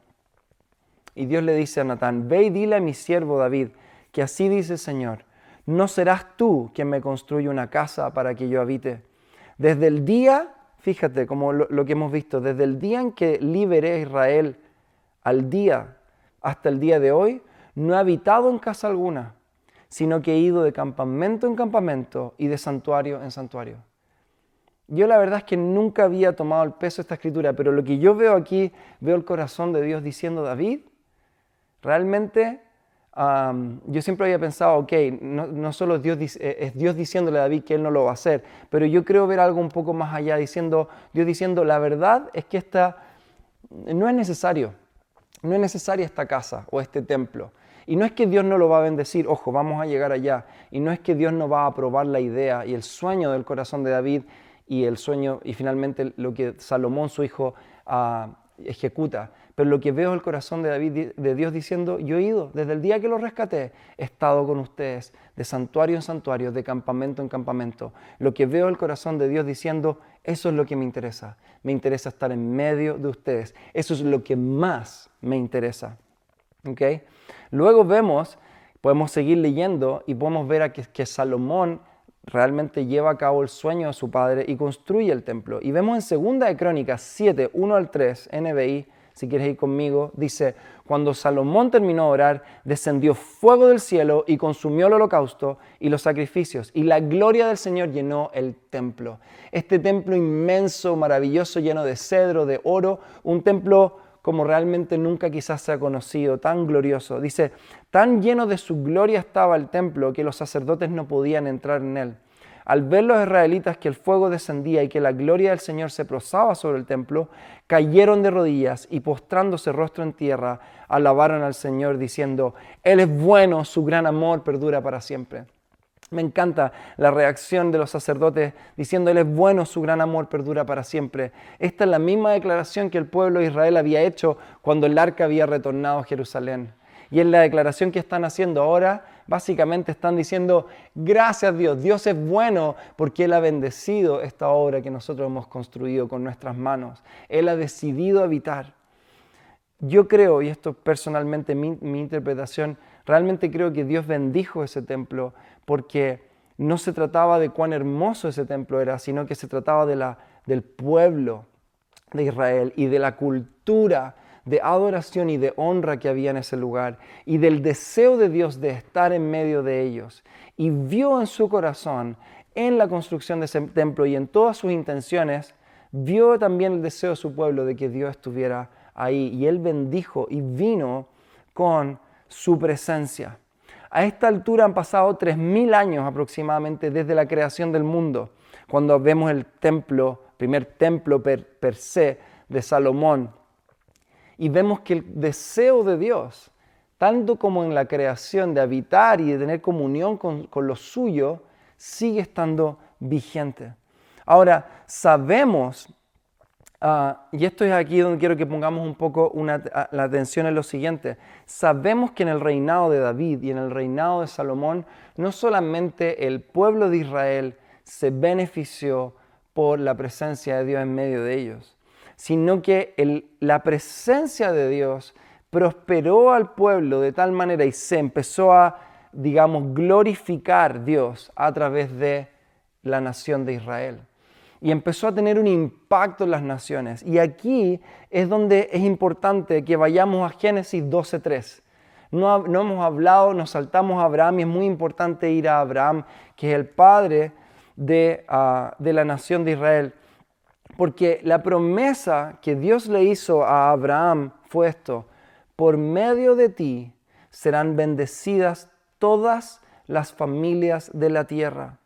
Y 1.14 1.26
Dios 1.26 1.42
le 1.42 1.54
dice 1.54 1.80
a 1.80 1.84
Natán, 1.84 2.28
ve 2.28 2.44
y 2.44 2.50
dile 2.50 2.76
a 2.76 2.80
mi 2.80 2.94
siervo 2.94 3.38
David, 3.38 3.68
que 4.12 4.22
así 4.22 4.48
dice 4.48 4.74
el 4.74 4.78
Señor, 4.78 5.24
no 5.66 5.88
serás 5.88 6.36
tú 6.36 6.70
quien 6.74 6.88
me 6.88 7.00
construye 7.00 7.48
una 7.48 7.68
casa 7.68 8.12
para 8.12 8.34
que 8.34 8.48
yo 8.48 8.60
habite. 8.60 9.02
Desde 9.58 9.88
el 9.88 10.04
día, 10.04 10.54
fíjate 10.80 11.26
como 11.26 11.52
lo, 11.52 11.84
que 11.84 11.92
hemos 11.92 12.10
visto, 12.10 12.40
desde 12.40 12.64
el 12.64 12.78
día 12.78 13.00
en 13.00 13.12
que 13.12 13.38
liberé 13.38 13.92
a 13.92 13.98
Israel 13.98 14.56
al 15.22 15.50
día 15.50 15.96
hasta 16.40 16.68
el 16.68 16.80
día 16.80 16.98
de 16.98 17.12
hoy, 17.12 17.42
no 17.74 17.94
he 17.94 17.98
habitado 17.98 18.50
en 18.50 18.58
casa 18.58 18.88
alguna, 18.88 19.34
sino 19.88 20.22
que 20.22 20.32
he 20.32 20.38
ido 20.38 20.62
de 20.62 20.72
campamento 20.72 21.46
en 21.46 21.54
campamento 21.54 22.34
y 22.38 22.46
de 22.46 22.58
santuario 22.58 23.22
en 23.22 23.30
santuario. 23.30 23.76
Yo 24.88 25.06
la 25.06 25.18
verdad 25.18 25.38
es 25.38 25.44
que 25.44 25.56
nunca 25.56 26.04
había 26.04 26.34
tomado 26.34 26.64
el 26.64 26.72
peso 26.72 26.96
de 26.96 27.02
esta 27.02 27.14
escritura, 27.14 27.52
pero 27.52 27.70
lo 27.70 27.84
que 27.84 27.98
yo 27.98 28.14
veo 28.14 28.34
aquí, 28.34 28.72
veo 29.00 29.14
el 29.14 29.24
corazón 29.24 29.72
de 29.72 29.82
Dios 29.82 30.02
diciendo, 30.02 30.42
David, 30.42 30.80
realmente 31.82 32.60
yo 33.16 34.02
siempre 34.02 34.26
había 34.26 34.38
pensado, 34.38 34.78
ok, 34.78 34.92
no, 35.20 35.72
solo 35.72 35.98
Dios, 35.98 36.18
eh, 36.36 36.56
es 36.60 36.74
Dios 36.74 36.94
diciéndole 36.94 37.38
a 37.38 37.42
David 37.42 37.64
que 37.64 37.74
él 37.74 37.82
no 37.82 37.90
lo 37.90 38.04
va 38.04 38.10
a 38.10 38.14
hacer, 38.14 38.44
pero 38.68 38.86
yo 38.86 39.04
creo 39.04 39.26
ver 39.26 39.40
algo 39.40 39.60
un 39.60 39.68
poco 39.68 39.92
más 39.92 40.14
allá, 40.14 40.36
diciendo, 40.36 40.88
Dios 41.12 41.26
diciendo, 41.26 41.64
la 41.64 41.78
verdad 41.78 42.30
es 42.32 42.44
que 42.44 42.56
esta 42.56 42.98
no 43.70 44.08
es 44.08 44.14
necesario, 44.14 44.74
no 45.42 45.54
es 45.54 45.60
necesaria 45.60 46.04
esta 46.04 46.26
casa 46.26 46.66
o 46.70 46.80
este 46.80 47.02
templo. 47.02 47.52
Y 47.86 47.96
no 47.96 48.04
es 48.04 48.12
que 48.12 48.26
Dios 48.26 48.44
no 48.44 48.56
lo 48.56 48.68
va 48.68 48.78
a 48.78 48.82
bendecir, 48.82 49.26
ojo, 49.26 49.50
vamos 49.50 49.82
a 49.82 49.86
llegar 49.86 50.12
allá. 50.12 50.46
Y 50.70 50.78
no 50.78 50.92
es 50.92 51.00
que 51.00 51.16
Dios 51.16 51.32
no 51.32 51.48
va 51.48 51.62
a 51.62 51.66
aprobar 51.66 52.06
la 52.06 52.20
idea 52.20 52.64
y 52.64 52.74
el 52.74 52.84
sueño 52.84 53.32
del 53.32 53.44
corazón 53.44 53.82
de 53.82 53.90
David 53.90 54.22
y 54.68 54.84
el 54.84 54.96
sueño 54.96 55.40
y 55.42 55.54
finalmente 55.54 56.12
lo 56.16 56.32
que 56.32 56.54
Salomón, 56.58 57.08
su 57.08 57.24
hijo, 57.24 57.54
ah, 57.86 58.28
ejecuta. 58.64 59.32
Pero 59.54 59.68
lo 59.68 59.80
que 59.80 59.92
veo 59.92 60.10
es 60.10 60.14
el 60.14 60.22
corazón 60.22 60.62
de 60.62 60.68
David, 60.70 61.10
de 61.16 61.34
Dios 61.34 61.52
diciendo, 61.52 61.98
yo 61.98 62.18
he 62.18 62.22
ido, 62.22 62.50
desde 62.54 62.72
el 62.72 62.82
día 62.82 63.00
que 63.00 63.08
lo 63.08 63.18
rescaté, 63.18 63.72
he 63.98 64.04
estado 64.04 64.46
con 64.46 64.58
ustedes, 64.58 65.12
de 65.36 65.44
santuario 65.44 65.96
en 65.96 66.02
santuario, 66.02 66.52
de 66.52 66.62
campamento 66.64 67.22
en 67.22 67.28
campamento. 67.28 67.92
Lo 68.18 68.32
que 68.34 68.46
veo 68.46 68.66
es 68.66 68.72
el 68.72 68.78
corazón 68.78 69.18
de 69.18 69.28
Dios 69.28 69.46
diciendo, 69.46 69.98
eso 70.24 70.48
es 70.48 70.54
lo 70.54 70.66
que 70.66 70.76
me 70.76 70.84
interesa. 70.84 71.36
Me 71.62 71.72
interesa 71.72 72.10
estar 72.10 72.32
en 72.32 72.54
medio 72.54 72.98
de 72.98 73.08
ustedes. 73.08 73.54
Eso 73.74 73.94
es 73.94 74.00
lo 74.02 74.22
que 74.22 74.36
más 74.36 75.10
me 75.20 75.36
interesa. 75.36 75.96
¿Okay? 76.66 77.02
Luego 77.50 77.84
vemos, 77.84 78.38
podemos 78.80 79.10
seguir 79.10 79.38
leyendo 79.38 80.04
y 80.06 80.14
podemos 80.14 80.46
ver 80.46 80.72
que, 80.72 80.82
que 80.82 81.06
Salomón 81.06 81.80
realmente 82.24 82.86
lleva 82.86 83.10
a 83.10 83.18
cabo 83.18 83.42
el 83.42 83.48
sueño 83.48 83.88
de 83.88 83.92
su 83.94 84.10
padre 84.10 84.44
y 84.46 84.56
construye 84.56 85.12
el 85.12 85.22
templo. 85.22 85.58
Y 85.62 85.72
vemos 85.72 85.96
en 85.96 86.02
Segunda 86.02 86.46
de 86.46 86.56
Crónicas 86.56 87.02
7, 87.02 87.50
1 87.52 87.74
al 87.74 87.90
3, 87.90 88.30
NBI, 88.32 88.86
si 89.14 89.28
quieres 89.28 89.48
ir 89.48 89.56
conmigo, 89.56 90.12
dice, 90.14 90.54
cuando 90.86 91.14
Salomón 91.14 91.70
terminó 91.70 92.06
de 92.06 92.10
orar, 92.10 92.42
descendió 92.64 93.14
fuego 93.14 93.68
del 93.68 93.80
cielo 93.80 94.24
y 94.26 94.36
consumió 94.36 94.86
el 94.86 94.94
holocausto 94.94 95.58
y 95.78 95.88
los 95.88 96.02
sacrificios, 96.02 96.70
y 96.74 96.84
la 96.84 97.00
gloria 97.00 97.46
del 97.46 97.56
Señor 97.56 97.90
llenó 97.90 98.30
el 98.34 98.54
templo. 98.54 99.18
Este 99.52 99.78
templo 99.78 100.16
inmenso, 100.16 100.96
maravilloso, 100.96 101.60
lleno 101.60 101.84
de 101.84 101.96
cedro, 101.96 102.46
de 102.46 102.60
oro, 102.64 103.00
un 103.22 103.42
templo 103.42 103.98
como 104.22 104.44
realmente 104.44 104.98
nunca 104.98 105.30
quizás 105.30 105.62
se 105.62 105.72
ha 105.72 105.78
conocido, 105.78 106.38
tan 106.38 106.66
glorioso. 106.66 107.20
Dice, 107.20 107.52
tan 107.90 108.22
lleno 108.22 108.46
de 108.46 108.58
su 108.58 108.82
gloria 108.82 109.20
estaba 109.20 109.56
el 109.56 109.68
templo 109.68 110.12
que 110.12 110.24
los 110.24 110.36
sacerdotes 110.36 110.90
no 110.90 111.08
podían 111.08 111.46
entrar 111.46 111.80
en 111.80 111.96
él. 111.96 112.16
Al 112.70 112.82
ver 112.82 113.02
los 113.02 113.20
israelitas 113.20 113.78
que 113.78 113.88
el 113.88 113.96
fuego 113.96 114.30
descendía 114.30 114.84
y 114.84 114.88
que 114.88 115.00
la 115.00 115.10
gloria 115.10 115.50
del 115.50 115.58
Señor 115.58 115.90
se 115.90 116.04
prosaba 116.04 116.54
sobre 116.54 116.78
el 116.78 116.86
templo, 116.86 117.28
cayeron 117.66 118.22
de 118.22 118.30
rodillas 118.30 118.86
y 118.92 119.00
postrándose 119.00 119.72
rostro 119.72 120.04
en 120.04 120.12
tierra, 120.12 120.60
alabaron 120.86 121.42
al 121.42 121.54
Señor 121.54 121.98
diciendo, 121.98 122.54
Él 122.84 123.00
es 123.00 123.08
bueno, 123.08 123.64
su 123.64 123.84
gran 123.84 124.06
amor 124.06 124.44
perdura 124.44 124.80
para 124.80 125.00
siempre. 125.00 125.46
Me 126.12 126.22
encanta 126.22 126.70
la 126.96 127.10
reacción 127.10 127.72
de 127.72 127.78
los 127.78 127.90
sacerdotes 127.90 128.54
diciendo, 128.76 129.10
Él 129.10 129.18
es 129.18 129.26
bueno, 129.26 129.66
su 129.66 129.82
gran 129.82 130.00
amor 130.00 130.28
perdura 130.28 130.64
para 130.64 130.84
siempre. 130.84 131.32
Esta 131.58 131.82
es 131.82 131.90
la 131.90 131.98
misma 131.98 132.30
declaración 132.30 132.88
que 132.88 132.98
el 132.98 133.06
pueblo 133.06 133.40
de 133.40 133.46
Israel 133.46 133.78
había 133.78 134.02
hecho 134.02 134.38
cuando 134.62 134.86
el 134.86 134.96
arca 134.96 135.24
había 135.24 135.44
retornado 135.44 135.98
a 135.98 136.04
Jerusalén. 136.04 136.72
Y 137.10 137.18
en 137.18 137.32
la 137.32 137.40
declaración 137.40 137.90
que 137.90 137.98
están 137.98 138.24
haciendo 138.24 138.62
ahora, 138.62 139.06
básicamente 139.30 139.92
están 139.92 140.16
diciendo, 140.16 140.66
gracias 140.92 141.56
Dios, 141.56 141.80
Dios 141.80 142.04
es 142.08 142.20
bueno 142.20 142.74
porque 142.96 143.24
Él 143.24 143.32
ha 143.32 143.38
bendecido 143.38 144.22
esta 144.22 144.48
obra 144.48 144.82
que 144.82 144.90
nosotros 144.90 145.28
hemos 145.28 145.46
construido 145.46 146.08
con 146.08 146.24
nuestras 146.24 146.56
manos. 146.56 147.00
Él 147.28 147.48
ha 147.48 147.54
decidido 147.54 148.24
habitar. 148.24 148.74
Yo 149.78 150.08
creo, 150.08 150.42
y 150.42 150.48
esto 150.48 150.72
personalmente 150.72 151.54
mi, 151.54 151.78
mi 151.80 152.00
interpretación, 152.00 152.76
realmente 153.06 153.52
creo 153.52 153.72
que 153.72 153.84
Dios 153.84 154.08
bendijo 154.08 154.64
ese 154.64 154.82
templo 154.82 155.32
porque 155.64 156.28
no 156.58 156.76
se 156.76 156.92
trataba 156.92 157.38
de 157.38 157.50
cuán 157.50 157.72
hermoso 157.72 158.26
ese 158.26 158.44
templo 158.44 158.80
era, 158.80 158.98
sino 158.98 159.26
que 159.26 159.36
se 159.36 159.46
trataba 159.46 159.86
de 159.86 159.94
la, 159.94 160.18
del 160.44 160.62
pueblo 160.62 161.46
de 162.12 162.24
Israel 162.24 162.72
y 162.74 162.86
de 162.86 162.98
la 162.98 163.14
cultura 163.14 164.16
de 164.44 164.60
adoración 164.62 165.30
y 165.30 165.36
de 165.36 165.52
honra 165.56 165.98
que 165.98 166.08
había 166.08 166.30
en 166.30 166.38
ese 166.38 166.56
lugar 166.56 166.98
y 167.26 167.38
del 167.38 167.62
deseo 167.62 168.16
de 168.16 168.28
Dios 168.28 168.60
de 168.60 168.70
estar 168.70 169.12
en 169.12 169.30
medio 169.30 169.62
de 169.62 169.82
ellos. 169.82 170.22
Y 170.56 170.70
vio 170.70 171.20
en 171.20 171.26
su 171.26 171.48
corazón, 171.48 172.16
en 172.54 172.78
la 172.78 172.88
construcción 172.88 173.40
de 173.40 173.46
ese 173.46 173.60
templo 173.60 174.06
y 174.06 174.16
en 174.16 174.28
todas 174.28 174.56
sus 174.56 174.72
intenciones, 174.72 175.54
vio 175.92 176.38
también 176.38 176.74
el 176.74 176.82
deseo 176.82 177.10
de 177.10 177.16
su 177.16 177.34
pueblo 177.34 177.64
de 177.64 177.76
que 177.76 177.88
Dios 177.88 178.10
estuviera 178.10 178.70
ahí. 178.94 179.28
Y 179.28 179.46
él 179.46 179.58
bendijo 179.58 180.26
y 180.30 180.40
vino 180.40 181.08
con 181.52 181.98
su 182.28 182.58
presencia. 182.58 183.38
A 183.90 184.04
esta 184.04 184.28
altura 184.28 184.64
han 184.64 184.74
pasado 184.74 185.18
3.000 185.18 185.74
años 185.74 186.06
aproximadamente 186.06 186.90
desde 186.90 187.14
la 187.14 187.26
creación 187.26 187.72
del 187.72 187.82
mundo, 187.82 188.30
cuando 188.68 189.00
vemos 189.00 189.32
el 189.32 189.46
templo, 189.46 190.22
primer 190.36 190.64
templo 190.64 191.20
per, 191.20 191.44
per 191.58 191.74
se 191.74 192.18
de 192.48 192.62
Salomón, 192.62 193.30
y 194.40 194.48
vemos 194.48 194.80
que 194.80 194.94
el 194.94 195.20
deseo 195.20 195.84
de 195.84 195.98
Dios, 195.98 196.50
tanto 196.96 197.36
como 197.36 197.62
en 197.62 197.74
la 197.74 197.84
creación 197.84 198.54
de 198.54 198.62
habitar 198.62 199.20
y 199.20 199.32
de 199.32 199.38
tener 199.38 199.60
comunión 199.60 200.16
con, 200.16 200.46
con 200.46 200.66
lo 200.66 200.76
suyo, 200.76 201.42
sigue 201.76 202.20
estando 202.20 202.78
vigente. 203.00 203.74
Ahora, 204.24 204.84
sabemos, 204.86 205.92
ah, 206.80 207.26
y 207.32 207.44
esto 207.44 207.66
es 207.66 207.72
aquí 207.72 208.00
donde 208.00 208.18
quiero 208.18 208.34
que 208.34 208.46
pongamos 208.46 208.86
un 208.86 208.94
poco 208.94 209.30
ah, 209.74 209.88
la 209.92 210.04
atención 210.04 210.46
en 210.46 210.54
lo 210.54 210.62
siguiente, 210.62 211.18
sabemos 211.44 212.12
que 212.12 212.22
en 212.22 212.30
el 212.30 212.40
reinado 212.40 212.88
de 212.88 212.98
David 212.98 213.42
y 213.42 213.50
en 213.50 213.58
el 213.58 213.70
reinado 213.70 214.22
de 214.22 214.26
Salomón, 214.26 214.86
no 215.16 215.32
solamente 215.32 216.26
el 216.26 216.40
pueblo 216.40 216.88
de 216.88 216.96
Israel 216.96 217.58
se 217.84 218.08
benefició 218.08 219.14
por 219.52 219.78
la 219.78 219.94
presencia 219.94 220.56
de 220.56 220.64
Dios 220.64 220.82
en 220.82 220.94
medio 220.94 221.22
de 221.24 221.34
ellos, 221.34 221.76
sino 222.20 222.60
que 222.60 223.24
la 223.40 223.62
presencia 223.62 224.52
de 224.52 224.68
Dios 224.68 225.14
prosperó 225.48 226.34
al 226.34 226.52
pueblo 226.52 227.00
de 227.00 227.12
tal 227.12 227.32
manera 227.32 227.64
y 227.64 227.72
se 227.72 227.98
empezó 227.98 228.52
a, 228.52 228.78
digamos, 229.10 229.72
glorificar 229.72 230.84
Dios 230.84 231.32
a 231.34 231.50
través 231.50 231.96
de 231.96 232.28
la 232.82 233.00
nación 233.00 233.46
de 233.46 233.54
Israel. 233.54 234.02
Y 234.60 234.70
empezó 234.70 235.08
a 235.08 235.14
tener 235.14 235.38
un 235.38 235.46
impacto 235.46 236.24
en 236.24 236.32
las 236.32 236.42
naciones. 236.42 237.02
Y 237.04 237.16
aquí 237.16 237.80
es 238.10 238.28
donde 238.28 238.68
es 238.70 238.82
importante 238.82 239.64
que 239.64 239.76
vayamos 239.76 240.30
a 240.30 240.38
Génesis 240.38 240.84
12.3. 240.84 241.62
No, 242.10 242.40
no 242.46 242.60
hemos 242.60 242.84
hablado, 242.84 243.32
nos 243.32 243.48
saltamos 243.48 243.98
a 243.98 244.04
Abraham 244.04 244.40
y 244.40 244.42
es 244.42 244.48
muy 244.48 244.66
importante 244.66 245.30
ir 245.30 245.48
a 245.48 245.60
Abraham, 245.60 246.04
que 246.36 246.50
es 246.50 246.54
el 246.54 246.66
padre 246.66 247.32
de, 247.76 248.26
ah, 248.28 248.76
de 248.78 248.92
la 248.92 249.06
nación 249.06 249.42
de 249.42 249.52
Israel. 249.52 249.94
Porque 250.76 251.20
la 251.24 251.42
promesa 251.42 252.38
que 252.42 252.54
Dios 252.54 252.86
le 252.86 253.04
hizo 253.04 253.44
a 253.44 253.70
Abraham 253.70 254.32
fue 254.48 254.68
esto, 254.68 255.06
por 255.56 255.76
medio 255.76 256.36
de 256.36 256.48
ti 256.48 256.92
serán 257.30 257.76
bendecidas 257.76 258.70
todas 258.98 259.60
las 259.86 260.12
familias 260.12 260.90
de 260.94 261.10
la 261.10 261.24
tierra. 261.24 261.78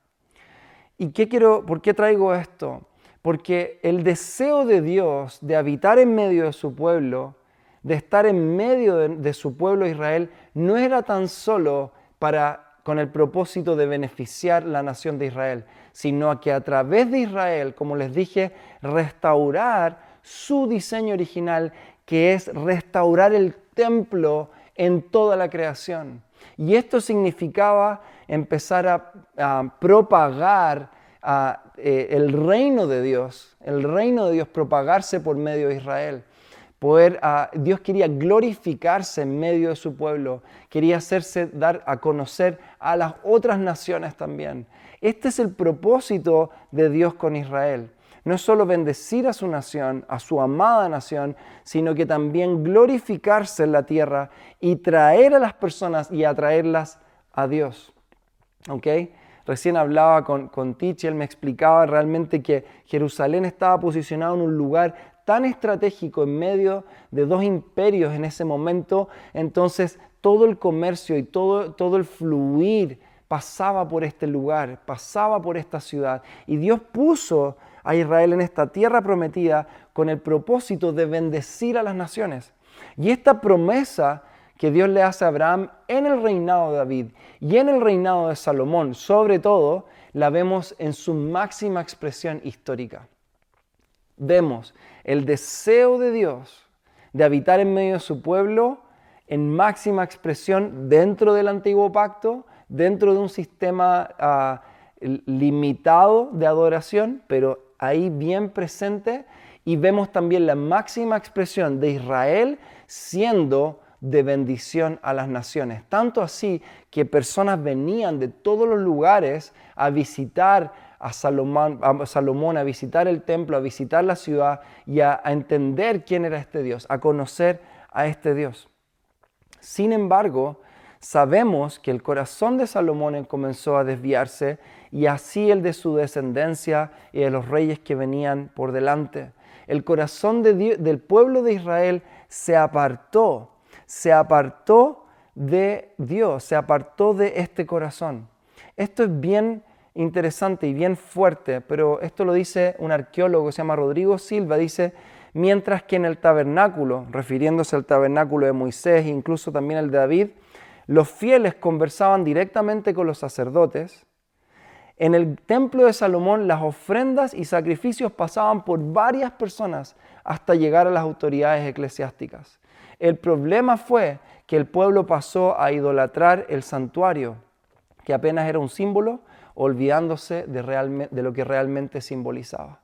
¿Y 0.98 1.10
qué 1.10 1.28
quiero, 1.28 1.66
por 1.66 1.80
qué 1.80 1.94
traigo 1.94 2.34
esto? 2.34 2.82
Porque 3.22 3.80
el 3.82 4.04
deseo 4.04 4.64
de 4.64 4.80
Dios 4.80 5.38
de 5.40 5.56
habitar 5.56 5.98
en 5.98 6.14
medio 6.14 6.44
de 6.44 6.52
su 6.52 6.74
pueblo, 6.74 7.34
de 7.82 7.94
estar 7.94 8.26
en 8.26 8.56
medio 8.56 8.96
de, 8.96 9.32
su 9.32 9.56
pueblo 9.56 9.86
Israel, 9.86 10.30
no 10.54 10.76
era 10.76 11.02
tan 11.02 11.28
solo 11.28 11.92
para 12.18 12.60
con 12.82 12.98
el 12.98 13.08
propósito 13.08 13.76
de 13.76 13.86
beneficiar 13.86 14.64
la 14.64 14.82
nación 14.82 15.18
de 15.18 15.26
Israel, 15.26 15.64
sino 15.94 16.40
que 16.40 16.52
a 16.52 16.60
través 16.60 17.08
de 17.10 17.20
Israel, 17.20 17.74
como 17.74 17.94
les 17.94 18.12
dije, 18.12 18.50
restaurar 18.82 19.98
su 20.22 20.66
diseño 20.66 21.14
original, 21.14 21.72
que 22.04 22.34
es 22.34 22.52
restaurar 22.52 23.32
el 23.32 23.54
templo 23.74 24.50
en 24.74 25.02
toda 25.02 25.36
la 25.36 25.48
creación. 25.48 26.20
Y 26.56 26.74
esto 26.74 27.00
significaba 27.00 28.02
empezar 28.26 28.88
a, 29.38 29.72
propagar 29.78 30.90
eh, 31.76 32.08
el 32.10 32.32
reino 32.32 32.88
de 32.88 33.00
Dios, 33.00 33.56
el 33.60 33.84
reino 33.84 34.26
de 34.26 34.32
Dios 34.32 34.48
propagarse 34.48 35.20
por 35.20 35.36
medio 35.36 35.68
de 35.68 35.76
Israel. 35.76 36.24
Poder, 36.80 37.20
Dios 37.54 37.80
quería 37.80 38.08
glorificarse 38.08 39.22
en 39.22 39.38
medio 39.38 39.68
de 39.70 39.76
su 39.76 39.96
pueblo, 39.96 40.42
quería 40.68 40.96
hacerse 40.96 41.46
dar 41.46 41.84
a 41.86 41.98
conocer 41.98 42.58
a 42.80 42.96
las 42.96 43.14
otras 43.22 43.60
naciones 43.60 44.16
también. 44.16 44.66
Este 45.04 45.28
es 45.28 45.38
el 45.38 45.50
propósito 45.50 46.48
de 46.70 46.88
Dios 46.88 47.12
con 47.12 47.36
Israel. 47.36 47.90
No 48.24 48.36
es 48.36 48.40
solo 48.40 48.64
bendecir 48.64 49.28
a 49.28 49.34
su 49.34 49.46
nación, 49.46 50.06
a 50.08 50.18
su 50.18 50.40
amada 50.40 50.88
nación, 50.88 51.36
sino 51.62 51.94
que 51.94 52.06
también 52.06 52.64
glorificarse 52.64 53.64
en 53.64 53.72
la 53.72 53.84
tierra 53.84 54.30
y 54.60 54.76
traer 54.76 55.34
a 55.34 55.38
las 55.38 55.52
personas 55.52 56.10
y 56.10 56.24
atraerlas 56.24 57.00
a 57.34 57.46
Dios. 57.46 57.92
¿Ok? 58.70 58.86
Recién 59.44 59.76
hablaba 59.76 60.24
con, 60.24 60.48
con 60.48 60.74
me 60.80 61.24
explicaba 61.26 61.84
realmente 61.84 62.42
que 62.42 62.64
Jerusalén 62.86 63.44
estaba 63.44 63.78
posicionado 63.78 64.36
en 64.36 64.40
un 64.40 64.56
lugar 64.56 64.94
tan 65.26 65.44
estratégico 65.44 66.22
en 66.22 66.38
medio 66.38 66.86
de 67.10 67.26
dos 67.26 67.44
imperios 67.44 68.14
en 68.14 68.24
ese 68.24 68.46
momento, 68.46 69.10
entonces 69.34 69.98
todo 70.22 70.46
el 70.46 70.58
comercio 70.58 71.18
y 71.18 71.24
todo, 71.24 71.74
todo 71.74 71.98
el 71.98 72.06
fluir 72.06 73.00
pasaba 73.34 73.88
por 73.88 74.04
este 74.04 74.28
lugar, 74.28 74.78
pasaba 74.86 75.42
por 75.42 75.56
esta 75.56 75.80
ciudad. 75.80 76.22
Y 76.46 76.56
Dios 76.56 76.78
puso 76.92 77.56
a 77.82 77.96
Israel 77.96 78.34
en 78.34 78.40
esta 78.40 78.68
tierra 78.68 79.02
prometida 79.02 79.66
con 79.92 80.08
el 80.08 80.20
propósito 80.20 80.92
de 80.92 81.06
bendecir 81.06 81.76
a 81.76 81.82
las 81.82 81.96
naciones. 81.96 82.52
Y 82.96 83.10
esta 83.10 83.40
promesa 83.40 84.22
que 84.56 84.70
Dios 84.70 84.88
le 84.88 85.02
hace 85.02 85.24
a 85.24 85.28
Abraham 85.28 85.68
en 85.88 86.06
el 86.06 86.22
reinado 86.22 86.70
de 86.70 86.76
David 86.76 87.06
y 87.40 87.56
en 87.56 87.68
el 87.68 87.80
reinado 87.80 88.28
de 88.28 88.36
Salomón, 88.36 88.94
sobre 88.94 89.40
todo, 89.40 89.86
la 90.12 90.30
vemos 90.30 90.76
en 90.78 90.92
su 90.92 91.12
máxima 91.12 91.80
expresión 91.80 92.40
histórica 92.44 93.08
vemos 94.16 94.74
el 95.02 95.24
deseo 95.24 95.98
de 95.98 96.12
Dios 96.12 96.64
de 97.12 97.24
habitar 97.24 97.58
en 97.58 97.74
medio 97.74 97.94
de 97.94 98.00
su 98.00 98.22
pueblo 98.22 98.78
en 99.26 99.48
máxima 99.48 100.04
expresión 100.04 100.88
dentro 100.88 101.32
del 101.32 101.48
antiguo 101.48 101.90
pacto, 101.90 102.44
dentro 102.68 103.12
de 103.14 103.20
un 103.20 103.28
sistema 103.28 104.10
ah, 104.18 104.62
limitado 105.00 106.30
de 106.32 106.46
adoración, 106.46 107.22
pero 107.26 107.74
ahí 107.78 108.10
bien 108.10 108.50
presente. 108.50 109.26
Y 109.64 109.76
vemos 109.76 110.12
también 110.12 110.46
la 110.46 110.54
máxima 110.54 111.16
expresión 111.16 111.80
de 111.80 111.90
Israel 111.90 112.58
siendo 112.86 113.80
de 114.00 114.22
bendición 114.22 115.00
a 115.02 115.14
las 115.14 115.28
naciones. 115.28 115.82
Tanto 115.88 116.20
así 116.20 116.60
que 116.90 117.06
personas 117.06 117.62
venían 117.62 118.18
de 118.18 118.28
todos 118.28 118.68
los 118.68 118.78
lugares 118.78 119.54
a 119.76 119.88
visitar 119.88 120.72
a 120.98 121.12
Salomón, 121.12 121.80
a 121.82 122.06
Salomón, 122.06 122.58
a 122.58 122.64
visitar 122.64 123.08
el 123.08 123.22
templo, 123.22 123.56
a 123.56 123.60
visitar 123.60 124.04
la 124.04 124.16
ciudad 124.16 124.60
y 124.86 125.00
a, 125.00 125.20
entender 125.24 126.04
quién 126.04 126.26
era 126.26 126.38
este 126.38 126.62
Dios, 126.62 126.86
a 126.90 126.98
conocer 126.98 127.62
a 127.90 128.06
este 128.06 128.34
Dios. 128.34 128.68
Sin 129.60 129.92
embargo, 129.92 130.60
sabemos 131.04 131.78
que 131.78 131.90
el 131.90 132.02
corazón 132.02 132.56
de 132.56 132.66
Salomón 132.66 133.24
comenzó 133.24 133.76
a 133.76 133.84
desviarse 133.84 134.58
y 134.90 135.04
así 135.04 135.50
el 135.50 135.60
de 135.60 135.74
su 135.74 135.96
descendencia 135.96 136.92
y 137.12 137.20
de 137.20 137.30
los 137.30 137.46
reyes 137.46 137.78
que 137.78 137.94
venían 137.94 138.50
por 138.54 138.72
delante. 138.72 139.32
El 139.66 139.84
corazón 139.84 140.42
del 140.42 140.98
pueblo 141.00 141.42
de 141.42 141.52
Israel 141.52 142.02
se 142.28 142.56
apartó, 142.56 143.50
se 143.84 144.14
apartó 144.14 145.04
de 145.34 145.92
Dios, 145.98 146.42
se 146.42 146.56
apartó 146.56 147.12
de 147.12 147.34
este 147.36 147.66
corazón. 147.66 148.26
Esto 148.74 149.04
es 149.04 149.20
bien 149.20 149.62
interesante 149.92 150.66
y 150.66 150.72
bien 150.72 150.96
fuerte, 150.96 151.60
pero 151.60 152.00
esto 152.00 152.24
lo 152.24 152.32
dice 152.32 152.76
un 152.78 152.92
arqueólogo 152.92 153.46
que 153.46 153.52
se 153.52 153.58
llama 153.58 153.76
Rodrigo 153.76 154.16
Silva, 154.16 154.56
dice, 154.56 154.94
mientras 155.34 155.82
que 155.82 155.96
en 155.96 156.06
el 156.06 156.16
tabernáculo, 156.16 157.06
refiriéndose 157.10 157.76
al 157.76 157.84
tabernáculo 157.84 158.46
de 158.46 158.52
Moisés, 158.52 159.04
incluso 159.06 159.52
también 159.52 159.80
el 159.80 159.90
de 159.90 159.98
David, 159.98 160.28
los 160.86 161.08
fieles 161.08 161.54
conversaban 161.54 162.24
directamente 162.24 162.94
con 162.94 163.06
los 163.06 163.18
sacerdotes, 163.18 164.06
en 164.96 165.14
el 165.14 165.38
templo 165.38 165.86
de 165.86 165.92
Salomón 165.92 166.46
las 166.46 166.62
ofrendas 166.62 167.34
y 167.34 167.44
sacrificios 167.44 168.12
pasaban 168.12 168.64
por 168.64 168.80
varias 168.92 169.32
personas 169.32 169.96
hasta 170.22 170.54
llegar 170.54 170.86
a 170.86 170.90
las 170.90 171.02
autoridades 171.02 171.68
eclesiásticas. 171.68 172.60
El 173.00 173.16
problema 173.16 173.76
fue 173.76 174.20
que 174.46 174.56
el 174.56 174.66
pueblo 174.66 175.06
pasó 175.06 175.60
a 175.60 175.72
idolatrar 175.72 176.46
el 176.48 176.62
santuario, 176.62 177.36
que 178.04 178.14
apenas 178.14 178.48
era 178.48 178.60
un 178.60 178.68
símbolo, 178.68 179.20
olvidándose 179.54 180.44
de, 180.46 181.08
de 181.10 181.22
lo 181.22 181.32
que 181.32 181.44
realmente 181.44 182.00
simbolizaba. 182.00 182.83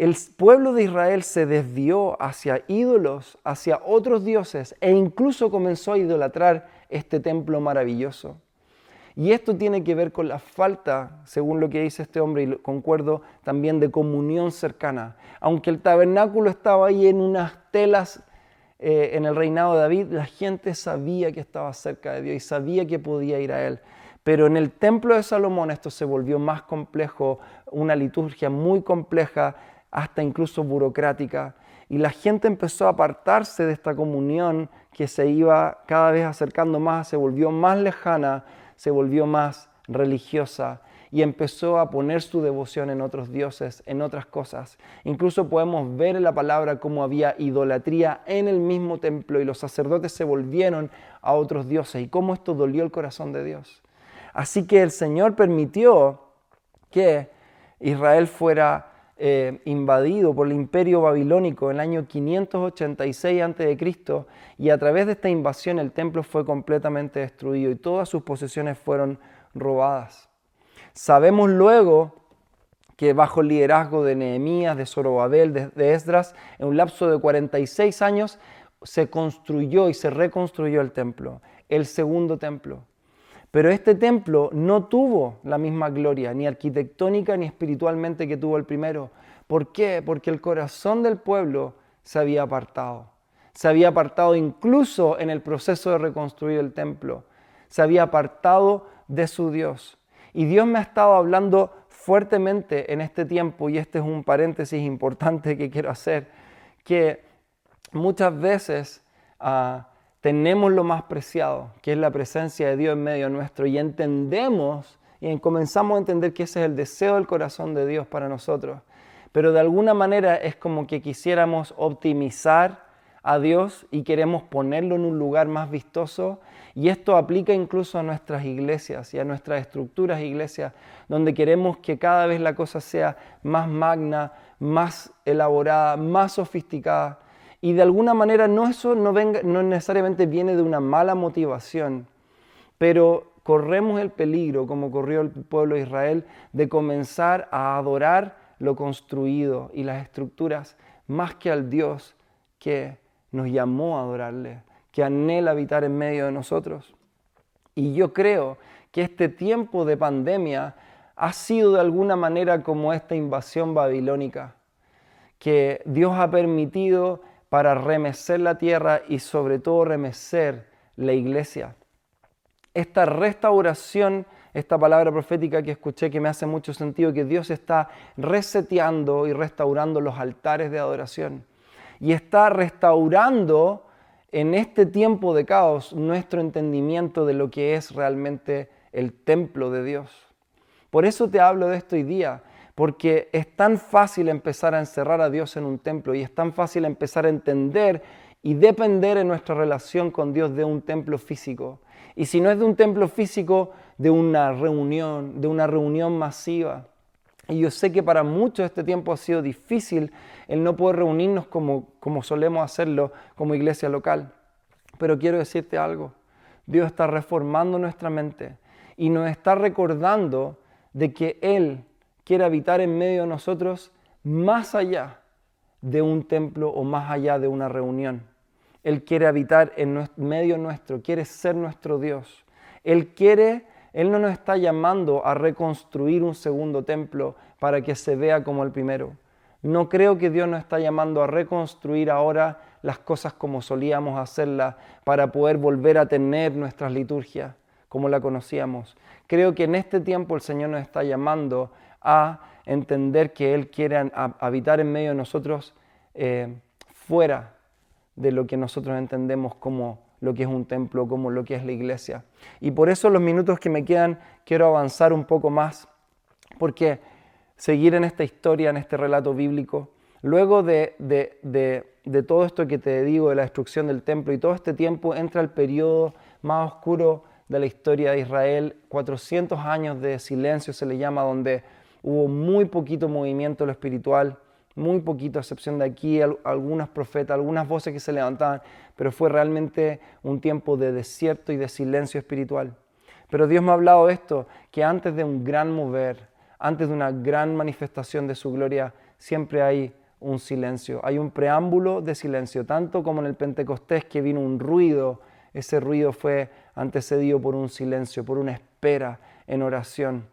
El 0.00 0.16
pueblo 0.34 0.72
de 0.72 0.84
Israel 0.84 1.22
se 1.22 1.44
desvió 1.44 2.16
hacia 2.22 2.62
ídolos, 2.68 3.36
hacia 3.44 3.82
otros 3.84 4.24
dioses 4.24 4.74
e 4.80 4.92
incluso 4.92 5.50
comenzó 5.50 5.92
a 5.92 5.98
idolatrar 5.98 6.68
este 6.88 7.20
templo 7.20 7.60
maravilloso. 7.60 8.38
Y 9.14 9.32
esto 9.32 9.54
tiene 9.58 9.84
que 9.84 9.94
ver 9.94 10.10
con 10.10 10.26
la 10.26 10.38
falta, 10.38 11.20
según 11.26 11.60
lo 11.60 11.68
que 11.68 11.82
dice 11.82 12.04
este 12.04 12.18
hombre, 12.18 12.44
y 12.44 12.56
concuerdo 12.62 13.20
también, 13.44 13.78
de 13.78 13.90
comunión 13.90 14.52
cercana. 14.52 15.18
Aunque 15.38 15.68
el 15.68 15.82
tabernáculo 15.82 16.48
estaba 16.48 16.86
ahí 16.86 17.06
en 17.06 17.20
unas 17.20 17.52
telas 17.70 18.24
eh, 18.78 19.10
en 19.12 19.26
el 19.26 19.36
reinado 19.36 19.74
de 19.74 19.80
David, 19.80 20.06
la 20.12 20.24
gente 20.24 20.74
sabía 20.74 21.30
que 21.30 21.40
estaba 21.40 21.74
cerca 21.74 22.14
de 22.14 22.22
Dios 22.22 22.36
y 22.36 22.40
sabía 22.40 22.86
que 22.86 22.98
podía 22.98 23.38
ir 23.38 23.52
a 23.52 23.66
Él. 23.66 23.80
Pero 24.22 24.46
en 24.46 24.56
el 24.56 24.70
templo 24.70 25.14
de 25.14 25.22
Salomón 25.22 25.70
esto 25.70 25.90
se 25.90 26.04
volvió 26.04 26.38
más 26.38 26.62
complejo, 26.62 27.38
una 27.70 27.96
liturgia 27.96 28.50
muy 28.50 28.82
compleja, 28.82 29.56
hasta 29.90 30.22
incluso 30.22 30.62
burocrática. 30.64 31.54
Y 31.88 31.98
la 31.98 32.10
gente 32.10 32.46
empezó 32.46 32.86
a 32.86 32.90
apartarse 32.90 33.66
de 33.66 33.72
esta 33.72 33.94
comunión 33.94 34.68
que 34.92 35.08
se 35.08 35.28
iba 35.28 35.82
cada 35.86 36.12
vez 36.12 36.24
acercando 36.24 36.78
más, 36.78 37.08
se 37.08 37.16
volvió 37.16 37.50
más 37.50 37.78
lejana, 37.78 38.44
se 38.76 38.90
volvió 38.90 39.26
más 39.26 39.68
religiosa 39.88 40.80
y 41.12 41.22
empezó 41.22 41.78
a 41.78 41.90
poner 41.90 42.22
su 42.22 42.40
devoción 42.40 42.90
en 42.90 43.00
otros 43.00 43.32
dioses, 43.32 43.82
en 43.86 44.00
otras 44.00 44.26
cosas. 44.26 44.78
Incluso 45.04 45.48
podemos 45.48 45.96
ver 45.96 46.14
en 46.16 46.22
la 46.22 46.32
palabra 46.32 46.78
cómo 46.78 47.02
había 47.02 47.34
idolatría 47.38 48.20
en 48.26 48.46
el 48.46 48.60
mismo 48.60 48.98
templo 48.98 49.40
y 49.40 49.44
los 49.44 49.58
sacerdotes 49.58 50.12
se 50.12 50.24
volvieron 50.24 50.90
a 51.20 51.32
otros 51.32 51.68
dioses 51.68 52.02
y 52.02 52.08
cómo 52.08 52.34
esto 52.34 52.54
dolió 52.54 52.84
el 52.84 52.92
corazón 52.92 53.32
de 53.32 53.42
Dios. 53.42 53.82
Así 54.32 54.66
que 54.66 54.82
el 54.82 54.92
Señor 54.92 55.34
permitió 55.34 56.20
que 56.90 57.28
Israel 57.80 58.28
fuera 58.28 58.89
eh, 59.22 59.60
invadido 59.66 60.34
por 60.34 60.46
el 60.46 60.54
imperio 60.54 61.02
babilónico 61.02 61.70
en 61.70 61.76
el 61.76 61.80
año 61.80 62.08
586 62.08 63.42
a.C. 63.42 64.24
y 64.56 64.70
a 64.70 64.78
través 64.78 65.04
de 65.04 65.12
esta 65.12 65.28
invasión 65.28 65.78
el 65.78 65.92
templo 65.92 66.22
fue 66.22 66.46
completamente 66.46 67.20
destruido 67.20 67.70
y 67.70 67.76
todas 67.76 68.08
sus 68.08 68.22
posesiones 68.22 68.78
fueron 68.78 69.18
robadas. 69.54 70.30
Sabemos 70.94 71.50
luego 71.50 72.14
que 72.96 73.12
bajo 73.12 73.42
el 73.42 73.48
liderazgo 73.48 74.04
de 74.04 74.16
Nehemías, 74.16 74.74
de 74.78 74.86
Zorobabel, 74.86 75.52
de, 75.52 75.92
Esdras, 75.92 76.34
en 76.58 76.68
un 76.68 76.78
lapso 76.78 77.10
de 77.10 77.20
46 77.20 78.00
años 78.00 78.38
se 78.82 79.10
construyó 79.10 79.90
y 79.90 79.94
se 79.94 80.08
reconstruyó 80.08 80.80
el 80.80 80.92
templo, 80.92 81.42
el 81.68 81.84
segundo 81.84 82.38
templo. 82.38 82.86
Pero 83.50 83.70
este 83.70 83.96
templo 83.96 84.50
no 84.52 84.84
tuvo 84.84 85.38
la 85.42 85.58
misma 85.58 85.90
gloria, 85.90 86.32
ni 86.32 86.46
arquitectónica 86.46 87.36
ni 87.36 87.46
espiritualmente 87.46 88.28
que 88.28 88.36
tuvo 88.36 88.56
el 88.56 88.64
primero. 88.64 89.10
¿Por 89.46 89.72
qué? 89.72 90.02
Porque 90.04 90.30
el 90.30 90.40
corazón 90.40 91.02
del 91.02 91.18
pueblo 91.18 91.74
se 92.04 92.20
había 92.20 92.42
apartado. 92.42 93.10
Se 93.52 93.66
había 93.66 93.88
apartado 93.88 94.36
incluso 94.36 95.18
en 95.18 95.30
el 95.30 95.42
proceso 95.42 95.90
de 95.90 95.98
reconstruir 95.98 96.60
el 96.60 96.72
templo. 96.72 97.24
Se 97.68 97.82
había 97.82 98.04
apartado 98.04 98.86
de 99.08 99.26
su 99.26 99.50
Dios. 99.50 99.98
Y 100.32 100.44
Dios 100.44 100.66
me 100.66 100.78
ha 100.78 100.82
estado 100.82 101.14
hablando 101.14 101.74
fuertemente 101.88 102.92
en 102.92 103.00
este 103.00 103.24
tiempo, 103.24 103.68
y 103.68 103.78
este 103.78 103.98
es 103.98 104.04
un 104.04 104.22
paréntesis 104.22 104.80
importante 104.80 105.58
que 105.58 105.70
quiero 105.70 105.90
hacer, 105.90 106.28
que 106.84 107.24
muchas 107.92 108.38
veces... 108.38 109.04
Ah, 109.40 109.89
tenemos 110.20 110.72
lo 110.72 110.84
más 110.84 111.04
preciado, 111.04 111.70
que 111.82 111.92
es 111.92 111.98
la 111.98 112.10
presencia 112.10 112.68
de 112.68 112.76
Dios 112.76 112.92
en 112.92 113.02
medio 113.02 113.28
nuestro, 113.30 113.66
y 113.66 113.78
entendemos 113.78 114.98
y 115.20 115.38
comenzamos 115.38 115.96
a 115.96 115.98
entender 115.98 116.32
que 116.32 116.44
ese 116.44 116.60
es 116.60 116.66
el 116.66 116.76
deseo 116.76 117.16
del 117.16 117.26
corazón 117.26 117.74
de 117.74 117.86
Dios 117.86 118.06
para 118.06 118.28
nosotros. 118.28 118.80
Pero 119.32 119.52
de 119.52 119.60
alguna 119.60 119.94
manera 119.94 120.36
es 120.36 120.56
como 120.56 120.86
que 120.86 121.02
quisiéramos 121.02 121.74
optimizar 121.76 122.90
a 123.22 123.38
Dios 123.38 123.86
y 123.90 124.02
queremos 124.02 124.42
ponerlo 124.42 124.94
en 124.96 125.04
un 125.04 125.18
lugar 125.18 125.46
más 125.46 125.70
vistoso. 125.70 126.40
Y 126.74 126.88
esto 126.88 127.16
aplica 127.16 127.52
incluso 127.52 127.98
a 127.98 128.02
nuestras 128.02 128.44
iglesias 128.44 129.12
y 129.12 129.18
a 129.18 129.24
nuestras 129.24 129.60
estructuras 129.60 130.20
iglesias, 130.20 130.72
donde 131.08 131.34
queremos 131.34 131.78
que 131.78 131.98
cada 131.98 132.26
vez 132.26 132.40
la 132.40 132.54
cosa 132.54 132.80
sea 132.80 133.16
más 133.42 133.68
magna, 133.68 134.32
más 134.58 135.12
elaborada, 135.24 135.96
más 135.96 136.32
sofisticada. 136.32 137.20
Y 137.60 137.74
de 137.74 137.82
alguna 137.82 138.14
manera 138.14 138.48
no 138.48 138.66
eso 138.66 138.94
no, 138.94 139.12
venga, 139.12 139.40
no 139.42 139.62
necesariamente 139.62 140.26
viene 140.26 140.56
de 140.56 140.62
una 140.62 140.80
mala 140.80 141.14
motivación, 141.14 142.06
pero 142.78 143.32
corremos 143.42 144.00
el 144.00 144.10
peligro, 144.10 144.66
como 144.66 144.90
corrió 144.90 145.20
el 145.20 145.30
pueblo 145.30 145.74
de 145.74 145.82
Israel, 145.82 146.24
de 146.52 146.68
comenzar 146.68 147.48
a 147.50 147.76
adorar 147.76 148.36
lo 148.58 148.76
construido 148.76 149.70
y 149.74 149.84
las 149.84 150.02
estructuras 150.02 150.76
más 151.06 151.34
que 151.34 151.50
al 151.50 151.68
Dios 151.68 152.14
que 152.58 152.98
nos 153.32 153.48
llamó 153.48 153.98
a 153.98 154.02
adorarle, 154.02 154.62
que 154.92 155.02
anhela 155.02 155.50
habitar 155.50 155.84
en 155.84 155.96
medio 155.96 156.26
de 156.26 156.32
nosotros. 156.32 156.94
Y 157.74 157.94
yo 157.94 158.12
creo 158.12 158.58
que 158.90 159.02
este 159.02 159.28
tiempo 159.28 159.84
de 159.84 159.96
pandemia 159.96 160.76
ha 161.16 161.32
sido 161.32 161.72
de 161.72 161.80
alguna 161.80 162.16
manera 162.16 162.62
como 162.62 162.92
esta 162.92 163.14
invasión 163.14 163.74
babilónica, 163.74 164.54
que 165.38 165.82
Dios 165.84 166.14
ha 166.16 166.30
permitido 166.30 167.22
para 167.50 167.74
remecer 167.74 168.40
la 168.40 168.56
tierra 168.56 169.02
y 169.08 169.18
sobre 169.18 169.58
todo 169.58 169.84
remecer 169.84 170.70
la 170.96 171.12
iglesia. 171.12 171.74
Esta 172.72 173.04
restauración, 173.04 174.24
esta 174.54 174.78
palabra 174.78 175.10
profética 175.10 175.60
que 175.62 175.72
escuché 175.72 176.10
que 176.10 176.20
me 176.20 176.28
hace 176.28 176.46
mucho 176.46 176.72
sentido, 176.72 177.12
que 177.12 177.24
Dios 177.24 177.50
está 177.50 177.88
reseteando 178.16 179.26
y 179.26 179.32
restaurando 179.32 180.00
los 180.00 180.18
altares 180.18 180.70
de 180.70 180.78
adoración. 180.78 181.44
Y 181.98 182.12
está 182.12 182.48
restaurando 182.50 183.88
en 184.30 184.54
este 184.54 184.86
tiempo 184.86 185.34
de 185.34 185.44
caos 185.44 185.92
nuestro 185.92 186.40
entendimiento 186.40 187.26
de 187.26 187.34
lo 187.34 187.50
que 187.50 187.74
es 187.74 187.92
realmente 187.92 188.70
el 188.92 189.12
templo 189.12 189.72
de 189.72 189.82
Dios. 189.82 190.10
Por 190.90 191.04
eso 191.04 191.28
te 191.28 191.40
hablo 191.40 191.66
de 191.66 191.78
esto 191.78 191.96
hoy 191.96 192.04
día, 192.04 192.44
porque 192.80 193.28
es 193.32 193.46
tan 193.56 193.76
fácil 193.76 194.30
empezar 194.30 194.74
a 194.74 194.78
encerrar 194.78 195.20
a 195.20 195.28
Dios 195.28 195.54
en 195.58 195.66
un 195.66 195.80
templo 195.80 196.14
y 196.14 196.22
es 196.22 196.34
tan 196.34 196.54
fácil 196.54 196.86
empezar 196.86 197.26
a 197.26 197.28
entender 197.28 198.02
y 198.42 198.54
depender 198.54 199.18
en 199.18 199.28
nuestra 199.28 199.54
relación 199.54 200.10
con 200.10 200.32
Dios 200.32 200.56
de 200.56 200.64
un 200.64 200.80
templo 200.80 201.18
físico. 201.18 201.80
Y 202.16 202.24
si 202.24 202.40
no 202.40 202.50
es 202.50 202.58
de 202.58 202.64
un 202.64 202.76
templo 202.76 203.06
físico, 203.08 203.72
de 203.98 204.08
una 204.08 204.52
reunión, 204.52 205.42
de 205.42 205.48
una 205.48 205.66
reunión 205.66 206.16
masiva. 206.16 206.86
Y 207.48 207.58
yo 207.58 207.70
sé 207.70 207.92
que 207.92 208.02
para 208.02 208.22
muchos 208.22 208.64
este 208.64 208.82
tiempo 208.82 209.12
ha 209.12 209.18
sido 209.18 209.42
difícil 209.42 210.10
el 210.48 210.64
no 210.64 210.74
poder 210.74 210.96
reunirnos 211.00 211.48
como, 211.48 211.88
como 212.00 212.22
solemos 212.22 212.64
hacerlo 212.64 213.12
como 213.34 213.54
iglesia 213.54 213.90
local. 213.90 214.32
Pero 214.96 215.18
quiero 215.18 215.36
decirte 215.36 215.76
algo, 215.76 216.14
Dios 216.64 216.86
está 216.86 217.06
reformando 217.06 217.78
nuestra 217.78 218.08
mente 218.08 218.56
y 218.96 219.10
nos 219.10 219.28
está 219.28 219.54
recordando 219.54 220.56
de 220.94 221.12
que 221.12 221.38
Él 221.42 221.84
quiere 222.30 222.44
habitar 222.44 222.80
en 222.80 222.96
medio 222.96 223.22
de 223.22 223.26
nosotros 223.26 223.90
más 224.22 224.76
allá 224.76 225.18
de 225.80 226.00
un 226.00 226.22
templo 226.28 226.70
o 226.70 226.84
más 226.84 227.10
allá 227.10 227.40
de 227.40 227.48
una 227.48 227.68
reunión. 227.68 228.22
Él 228.84 229.02
quiere 229.02 229.26
habitar 229.26 229.72
en 229.74 230.08
medio 230.14 230.56
nuestro, 230.56 231.02
quiere 231.02 231.24
ser 231.24 231.56
nuestro 231.56 231.98
Dios. 231.98 232.44
Él 232.84 233.08
quiere, 233.16 233.66
Él 233.92 234.12
no 234.12 234.20
nos 234.20 234.30
está 234.30 234.56
llamando 234.56 235.26
a 235.26 235.34
reconstruir 235.34 236.22
un 236.22 236.36
segundo 236.36 236.84
templo 236.84 237.34
para 237.58 237.80
que 237.80 237.96
se 237.96 238.14
vea 238.14 238.44
como 238.44 238.62
el 238.62 238.70
primero. 238.70 239.14
No 239.60 239.88
creo 239.88 240.16
que 240.16 240.30
Dios 240.30 240.46
nos 240.46 240.60
está 240.60 240.78
llamando 240.78 241.24
a 241.24 241.26
reconstruir 241.26 242.12
ahora 242.12 242.60
las 242.82 243.00
cosas 243.00 243.32
como 243.32 243.60
solíamos 243.60 244.16
hacerlas 244.16 244.76
para 245.02 245.32
poder 245.32 245.56
volver 245.56 245.98
a 245.98 246.06
tener 246.06 246.54
nuestras 246.54 246.92
liturgias 246.92 247.56
como 247.88 248.08
la 248.08 248.20
conocíamos. 248.20 248.96
Creo 249.26 249.52
que 249.56 249.64
en 249.64 249.74
este 249.74 249.98
tiempo 249.98 250.36
el 250.36 250.42
Señor 250.42 250.70
nos 250.70 250.80
está 250.80 251.02
llamando 251.02 251.72
a 252.00 252.40
entender 252.66 253.32
que 253.32 253.54
Él 253.54 253.70
quiere 253.70 254.10
habitar 254.14 254.80
en 254.80 254.92
medio 254.92 255.10
de 255.10 255.14
nosotros 255.14 255.74
eh, 256.14 256.54
fuera 256.92 257.54
de 258.16 258.32
lo 258.32 258.46
que 258.46 258.56
nosotros 258.56 258.96
entendemos 258.96 259.54
como 259.54 259.98
lo 260.20 260.34
que 260.34 260.42
es 260.42 260.48
un 260.48 260.66
templo, 260.66 261.08
como 261.08 261.30
lo 261.30 261.44
que 261.44 261.54
es 261.54 261.64
la 261.64 261.72
iglesia. 261.72 262.24
Y 262.60 262.70
por 262.70 262.90
eso 262.90 263.08
los 263.10 263.22
minutos 263.22 263.58
que 263.58 263.70
me 263.70 263.84
quedan 263.84 264.18
quiero 264.44 264.66
avanzar 264.66 265.12
un 265.12 265.24
poco 265.24 265.50
más, 265.50 265.88
porque 266.58 267.00
seguir 267.56 267.94
en 267.94 268.04
esta 268.04 268.22
historia, 268.22 268.70
en 268.70 268.76
este 268.76 268.96
relato 268.96 269.34
bíblico, 269.34 269.90
luego 270.22 270.62
de, 270.62 270.94
de 270.98 272.22
todo 272.22 272.44
esto 272.44 272.66
que 272.66 272.78
te 272.78 273.02
digo, 273.02 273.30
de 273.30 273.36
la 273.36 273.42
destrucción 273.42 273.86
del 273.86 274.02
templo 274.02 274.32
y 274.32 274.38
todo 274.38 274.54
este 274.54 274.74
tiempo, 274.74 275.14
entra 275.14 275.40
el 275.40 275.50
periodo 275.50 276.14
más 276.42 276.72
oscuro 276.72 277.24
de 277.48 277.58
la 277.58 277.66
historia 277.66 278.12
de 278.12 278.20
Israel, 278.20 278.76
400 278.88 279.58
años 279.58 280.00
de 280.00 280.18
silencio 280.18 280.72
se 280.72 280.86
le 280.86 280.98
llama, 280.98 281.22
donde 281.22 281.64
hubo 282.02 282.28
muy 282.28 282.66
poquito 282.66 283.08
movimiento 283.08 283.66
lo 283.66 283.72
espiritual, 283.72 284.38
muy 284.74 285.00
poquito, 285.00 285.38
a 285.38 285.42
excepción 285.42 285.78
de 285.78 285.84
aquí, 285.84 286.20
algunos 286.20 286.88
profetas, 286.88 287.34
algunas 287.34 287.66
voces 287.68 287.92
que 287.92 288.00
se 288.00 288.12
levantaban, 288.12 288.62
pero 288.96 289.12
fue 289.12 289.28
realmente 289.28 290.00
un 290.22 290.40
tiempo 290.40 290.76
de 290.76 290.92
desierto 290.92 291.52
y 291.52 291.56
de 291.56 291.68
silencio 291.68 292.18
espiritual. 292.18 292.74
Pero 293.28 293.46
Dios 293.46 293.62
me 293.62 293.70
ha 293.70 293.74
hablado 293.74 294.06
de 294.06 294.14
esto, 294.14 294.46
que 294.70 294.84
antes 294.84 295.14
de 295.14 295.24
un 295.24 295.44
gran 295.44 295.72
mover, 295.72 296.28
antes 296.58 296.88
de 296.88 296.94
una 296.94 297.10
gran 297.10 297.56
manifestación 297.56 298.26
de 298.26 298.34
su 298.34 298.52
gloria, 298.52 298.94
siempre 299.18 299.62
hay 299.62 299.94
un 300.20 300.38
silencio, 300.38 301.00
hay 301.02 301.18
un 301.18 301.30
preámbulo 301.30 302.02
de 302.02 302.14
silencio, 302.14 302.66
tanto 302.66 303.02
como 303.02 303.20
en 303.20 303.26
el 303.26 303.34
Pentecostés 303.34 304.04
que 304.04 304.20
vino 304.20 304.40
un 304.40 304.58
ruido, 304.58 305.20
ese 305.54 305.80
ruido 305.80 306.12
fue 306.12 306.50
antecedido 306.74 307.40
por 307.40 307.54
un 307.54 307.68
silencio, 307.68 308.24
por 308.24 308.38
un 308.38 308.48
espera, 308.48 309.18
en 309.46 309.62
oración, 309.62 310.26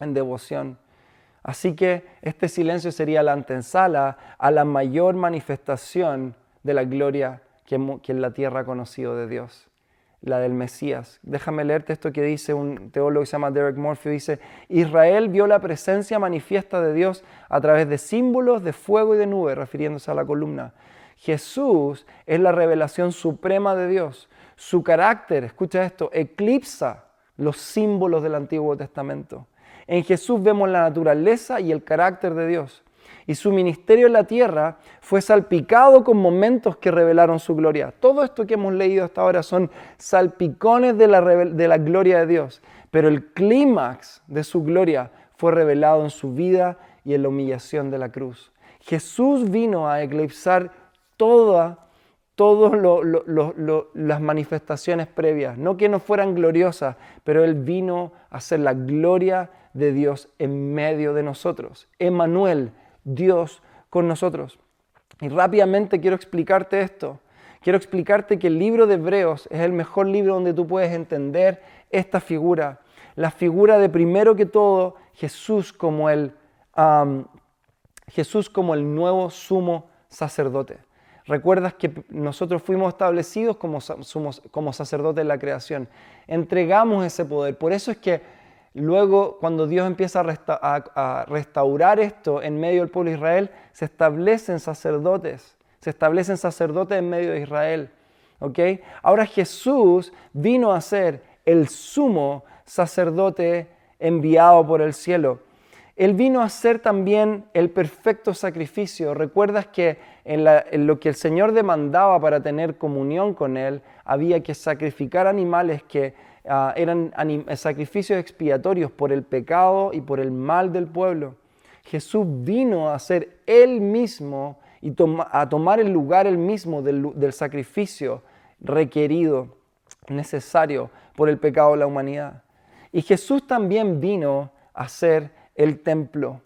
en 0.00 0.14
devoción. 0.14 0.78
Así 1.46 1.76
que 1.76 2.04
este 2.22 2.48
silencio 2.48 2.90
sería 2.90 3.22
la 3.22 3.32
antesala 3.32 4.18
a 4.36 4.50
la 4.50 4.64
mayor 4.64 5.14
manifestación 5.14 6.34
de 6.64 6.74
la 6.74 6.82
gloria 6.82 7.40
que, 7.66 7.76
en 7.76 8.20
la 8.20 8.32
tierra 8.32 8.60
ha 8.60 8.64
conocido 8.64 9.14
de 9.14 9.28
Dios, 9.28 9.68
la 10.22 10.40
del 10.40 10.54
Mesías. 10.54 11.20
Déjame 11.22 11.64
leerte 11.64 11.92
esto 11.92 12.10
que 12.10 12.22
dice 12.22 12.52
un 12.52 12.90
teólogo 12.90 13.22
que 13.22 13.26
se 13.26 13.32
llama 13.32 13.52
Derek 13.52 13.76
Murphy. 13.76 14.10
Dice, 14.10 14.40
Israel 14.68 15.28
vio 15.28 15.46
la 15.46 15.60
presencia 15.60 16.18
manifiesta 16.18 16.80
de 16.80 16.92
Dios 16.92 17.22
a 17.48 17.60
través 17.60 17.88
de 17.88 17.98
símbolos 17.98 18.64
de 18.64 18.72
fuego 18.72 19.14
y 19.14 19.18
de 19.18 19.28
nube, 19.28 19.54
refiriéndose 19.54 20.10
a 20.10 20.14
la 20.14 20.24
columna. 20.24 20.74
Jesús 21.14 22.08
es 22.26 22.40
la 22.40 22.50
revelación 22.50 23.12
suprema 23.12 23.76
de 23.76 23.86
Dios. 23.86 24.28
Su 24.56 24.82
carácter, 24.82 25.44
escucha 25.44 25.84
esto, 25.84 26.10
eclipsa 26.12 27.04
los 27.36 27.56
símbolos 27.56 28.24
del 28.24 28.34
Antiguo 28.34 28.76
Testamento. 28.76 29.46
En 29.86 30.04
Jesús 30.04 30.42
vemos 30.42 30.68
la 30.68 30.82
naturaleza 30.82 31.60
y 31.60 31.72
el 31.72 31.84
carácter 31.84 32.34
de 32.34 32.46
Dios. 32.46 32.82
Y 33.26 33.34
su 33.34 33.52
ministerio 33.52 34.06
en 34.06 34.12
la 34.12 34.24
tierra 34.24 34.78
fue 35.00 35.20
salpicado 35.20 36.04
con 36.04 36.16
momentos 36.16 36.76
que 36.76 36.90
revelaron 36.90 37.40
su 37.40 37.56
gloria. 37.56 37.92
Todo 37.98 38.22
esto 38.22 38.46
que 38.46 38.54
hemos 38.54 38.72
leído 38.72 39.04
hasta 39.04 39.20
ahora 39.20 39.42
son 39.42 39.70
salpicones 39.98 40.96
de 40.96 41.08
la, 41.08 41.78
gloria 41.78 42.20
de 42.20 42.26
Dios. 42.26 42.62
Pero 42.90 43.08
el 43.08 43.32
clímax 43.32 44.22
de 44.26 44.44
su 44.44 44.62
gloria 44.62 45.10
fue 45.36 45.52
revelado 45.52 46.04
en 46.04 46.10
su 46.10 46.34
vida 46.34 46.78
y 47.04 47.14
en 47.14 47.22
la 47.22 47.28
humillación 47.28 47.90
de 47.90 47.98
la 47.98 48.10
cruz. 48.10 48.52
Jesús 48.80 49.50
vino 49.50 49.88
a 49.88 50.02
eclipsar 50.02 50.70
toda 51.16 51.86
todas 52.36 52.72
las 53.94 54.20
manifestaciones 54.20 55.06
previas, 55.06 55.56
no 55.56 55.78
que 55.78 55.88
no 55.88 56.00
fueran 56.00 56.34
gloriosas, 56.34 56.96
pero 57.24 57.42
Él 57.42 57.54
vino 57.54 58.12
a 58.28 58.40
ser 58.40 58.60
la 58.60 58.74
gloria 58.74 59.50
de 59.76 59.92
Dios 59.92 60.28
en 60.38 60.74
medio 60.74 61.12
de 61.14 61.22
nosotros. 61.22 61.88
Emanuel, 61.98 62.72
Dios 63.04 63.62
con 63.90 64.08
nosotros. 64.08 64.58
Y 65.20 65.28
rápidamente 65.28 66.00
quiero 66.00 66.16
explicarte 66.16 66.80
esto. 66.80 67.20
Quiero 67.62 67.76
explicarte 67.76 68.38
que 68.38 68.46
el 68.46 68.58
libro 68.58 68.86
de 68.86 68.94
Hebreos 68.94 69.48
es 69.50 69.60
el 69.60 69.72
mejor 69.72 70.06
libro 70.06 70.34
donde 70.34 70.54
tú 70.54 70.66
puedes 70.66 70.92
entender 70.92 71.62
esta 71.90 72.20
figura. 72.20 72.80
La 73.16 73.30
figura 73.30 73.78
de 73.78 73.88
primero 73.88 74.36
que 74.36 74.46
todo 74.46 74.96
Jesús 75.14 75.72
como 75.72 76.08
el, 76.08 76.32
Jesús 78.08 78.48
como 78.48 78.74
el 78.74 78.94
nuevo 78.94 79.30
sumo 79.30 79.88
sacerdote. 80.08 80.78
Recuerdas 81.26 81.74
que 81.74 82.04
nosotros 82.08 82.62
fuimos 82.62 82.90
establecidos 82.90 83.56
como, 83.56 83.80
como 84.52 84.72
sacerdotes 84.72 85.16
de 85.16 85.24
la 85.24 85.38
creación. 85.38 85.88
Entregamos 86.28 87.04
ese 87.04 87.24
poder. 87.24 87.58
Por 87.58 87.72
eso 87.72 87.90
es 87.90 87.96
que 87.96 88.35
luego, 88.80 89.38
cuando 89.38 89.66
Dios 89.66 89.86
empieza 89.86 90.20
a, 90.20 91.24
restaurar 91.28 91.98
esto 91.98 92.42
en 92.42 92.60
medio 92.60 92.80
del 92.80 92.90
pueblo 92.90 93.10
de 93.10 93.16
Israel, 93.16 93.50
se 93.72 93.86
establecen 93.86 94.60
sacerdotes. 94.60 95.56
Se 95.80 95.90
establecen 95.90 96.36
sacerdotes 96.36 96.98
en 96.98 97.08
medio 97.08 97.32
de 97.32 97.40
Israel. 97.40 97.90
¿Okay? 98.38 98.82
Ahora 99.02 99.24
Jesús 99.24 100.12
vino 100.32 100.72
a 100.72 100.80
ser 100.80 101.22
el 101.44 101.68
sumo 101.68 102.44
sacerdote 102.64 103.68
enviado 103.98 104.66
por 104.66 104.82
el 104.82 104.92
cielo. 104.92 105.40
Él 105.96 106.12
vino 106.12 106.42
a 106.42 106.50
ser 106.50 106.78
también 106.78 107.46
el 107.54 107.70
perfecto 107.70 108.34
sacrificio. 108.34 109.14
Recuerdas 109.14 109.66
que 109.68 109.96
en, 110.24 110.86
lo 110.86 111.00
que 111.00 111.08
el 111.08 111.14
Señor 111.14 111.52
demandaba 111.52 112.20
para 112.20 112.42
tener 112.42 112.76
comunión 112.76 113.32
con 113.32 113.56
Él, 113.56 113.80
había 114.04 114.42
que 114.42 114.54
sacrificar 114.54 115.26
animales 115.26 115.82
que 115.84 116.12
ah, 116.48 116.72
eran 116.76 117.12
sacrificios 117.56 118.18
expiatorios 118.18 118.90
por 118.90 119.12
el 119.12 119.22
pecado 119.22 119.90
y 119.92 120.00
por 120.00 120.20
el 120.20 120.30
mal 120.30 120.72
del 120.72 120.86
pueblo. 120.86 121.34
Jesús 121.84 122.26
vino 122.26 122.90
a 122.90 122.98
ser 122.98 123.38
Él 123.46 123.80
mismo 123.80 124.58
y 124.80 124.92
a 125.30 125.48
tomar 125.48 125.80
el 125.80 125.92
lugar 125.92 126.26
Él 126.26 126.38
mismo 126.38 126.82
del, 126.82 127.12
del 127.18 127.32
sacrificio 127.32 128.22
requerido, 128.60 129.48
necesario 130.08 130.90
por 131.14 131.28
el 131.28 131.38
pecado 131.38 131.72
de 131.72 131.78
la 131.78 131.86
humanidad. 131.86 132.42
Y 132.92 133.02
Jesús 133.02 133.46
también 133.46 134.00
vino 134.00 134.50
a 134.74 134.88
ser 134.88 135.30
el 135.54 135.80
templo, 135.80 136.40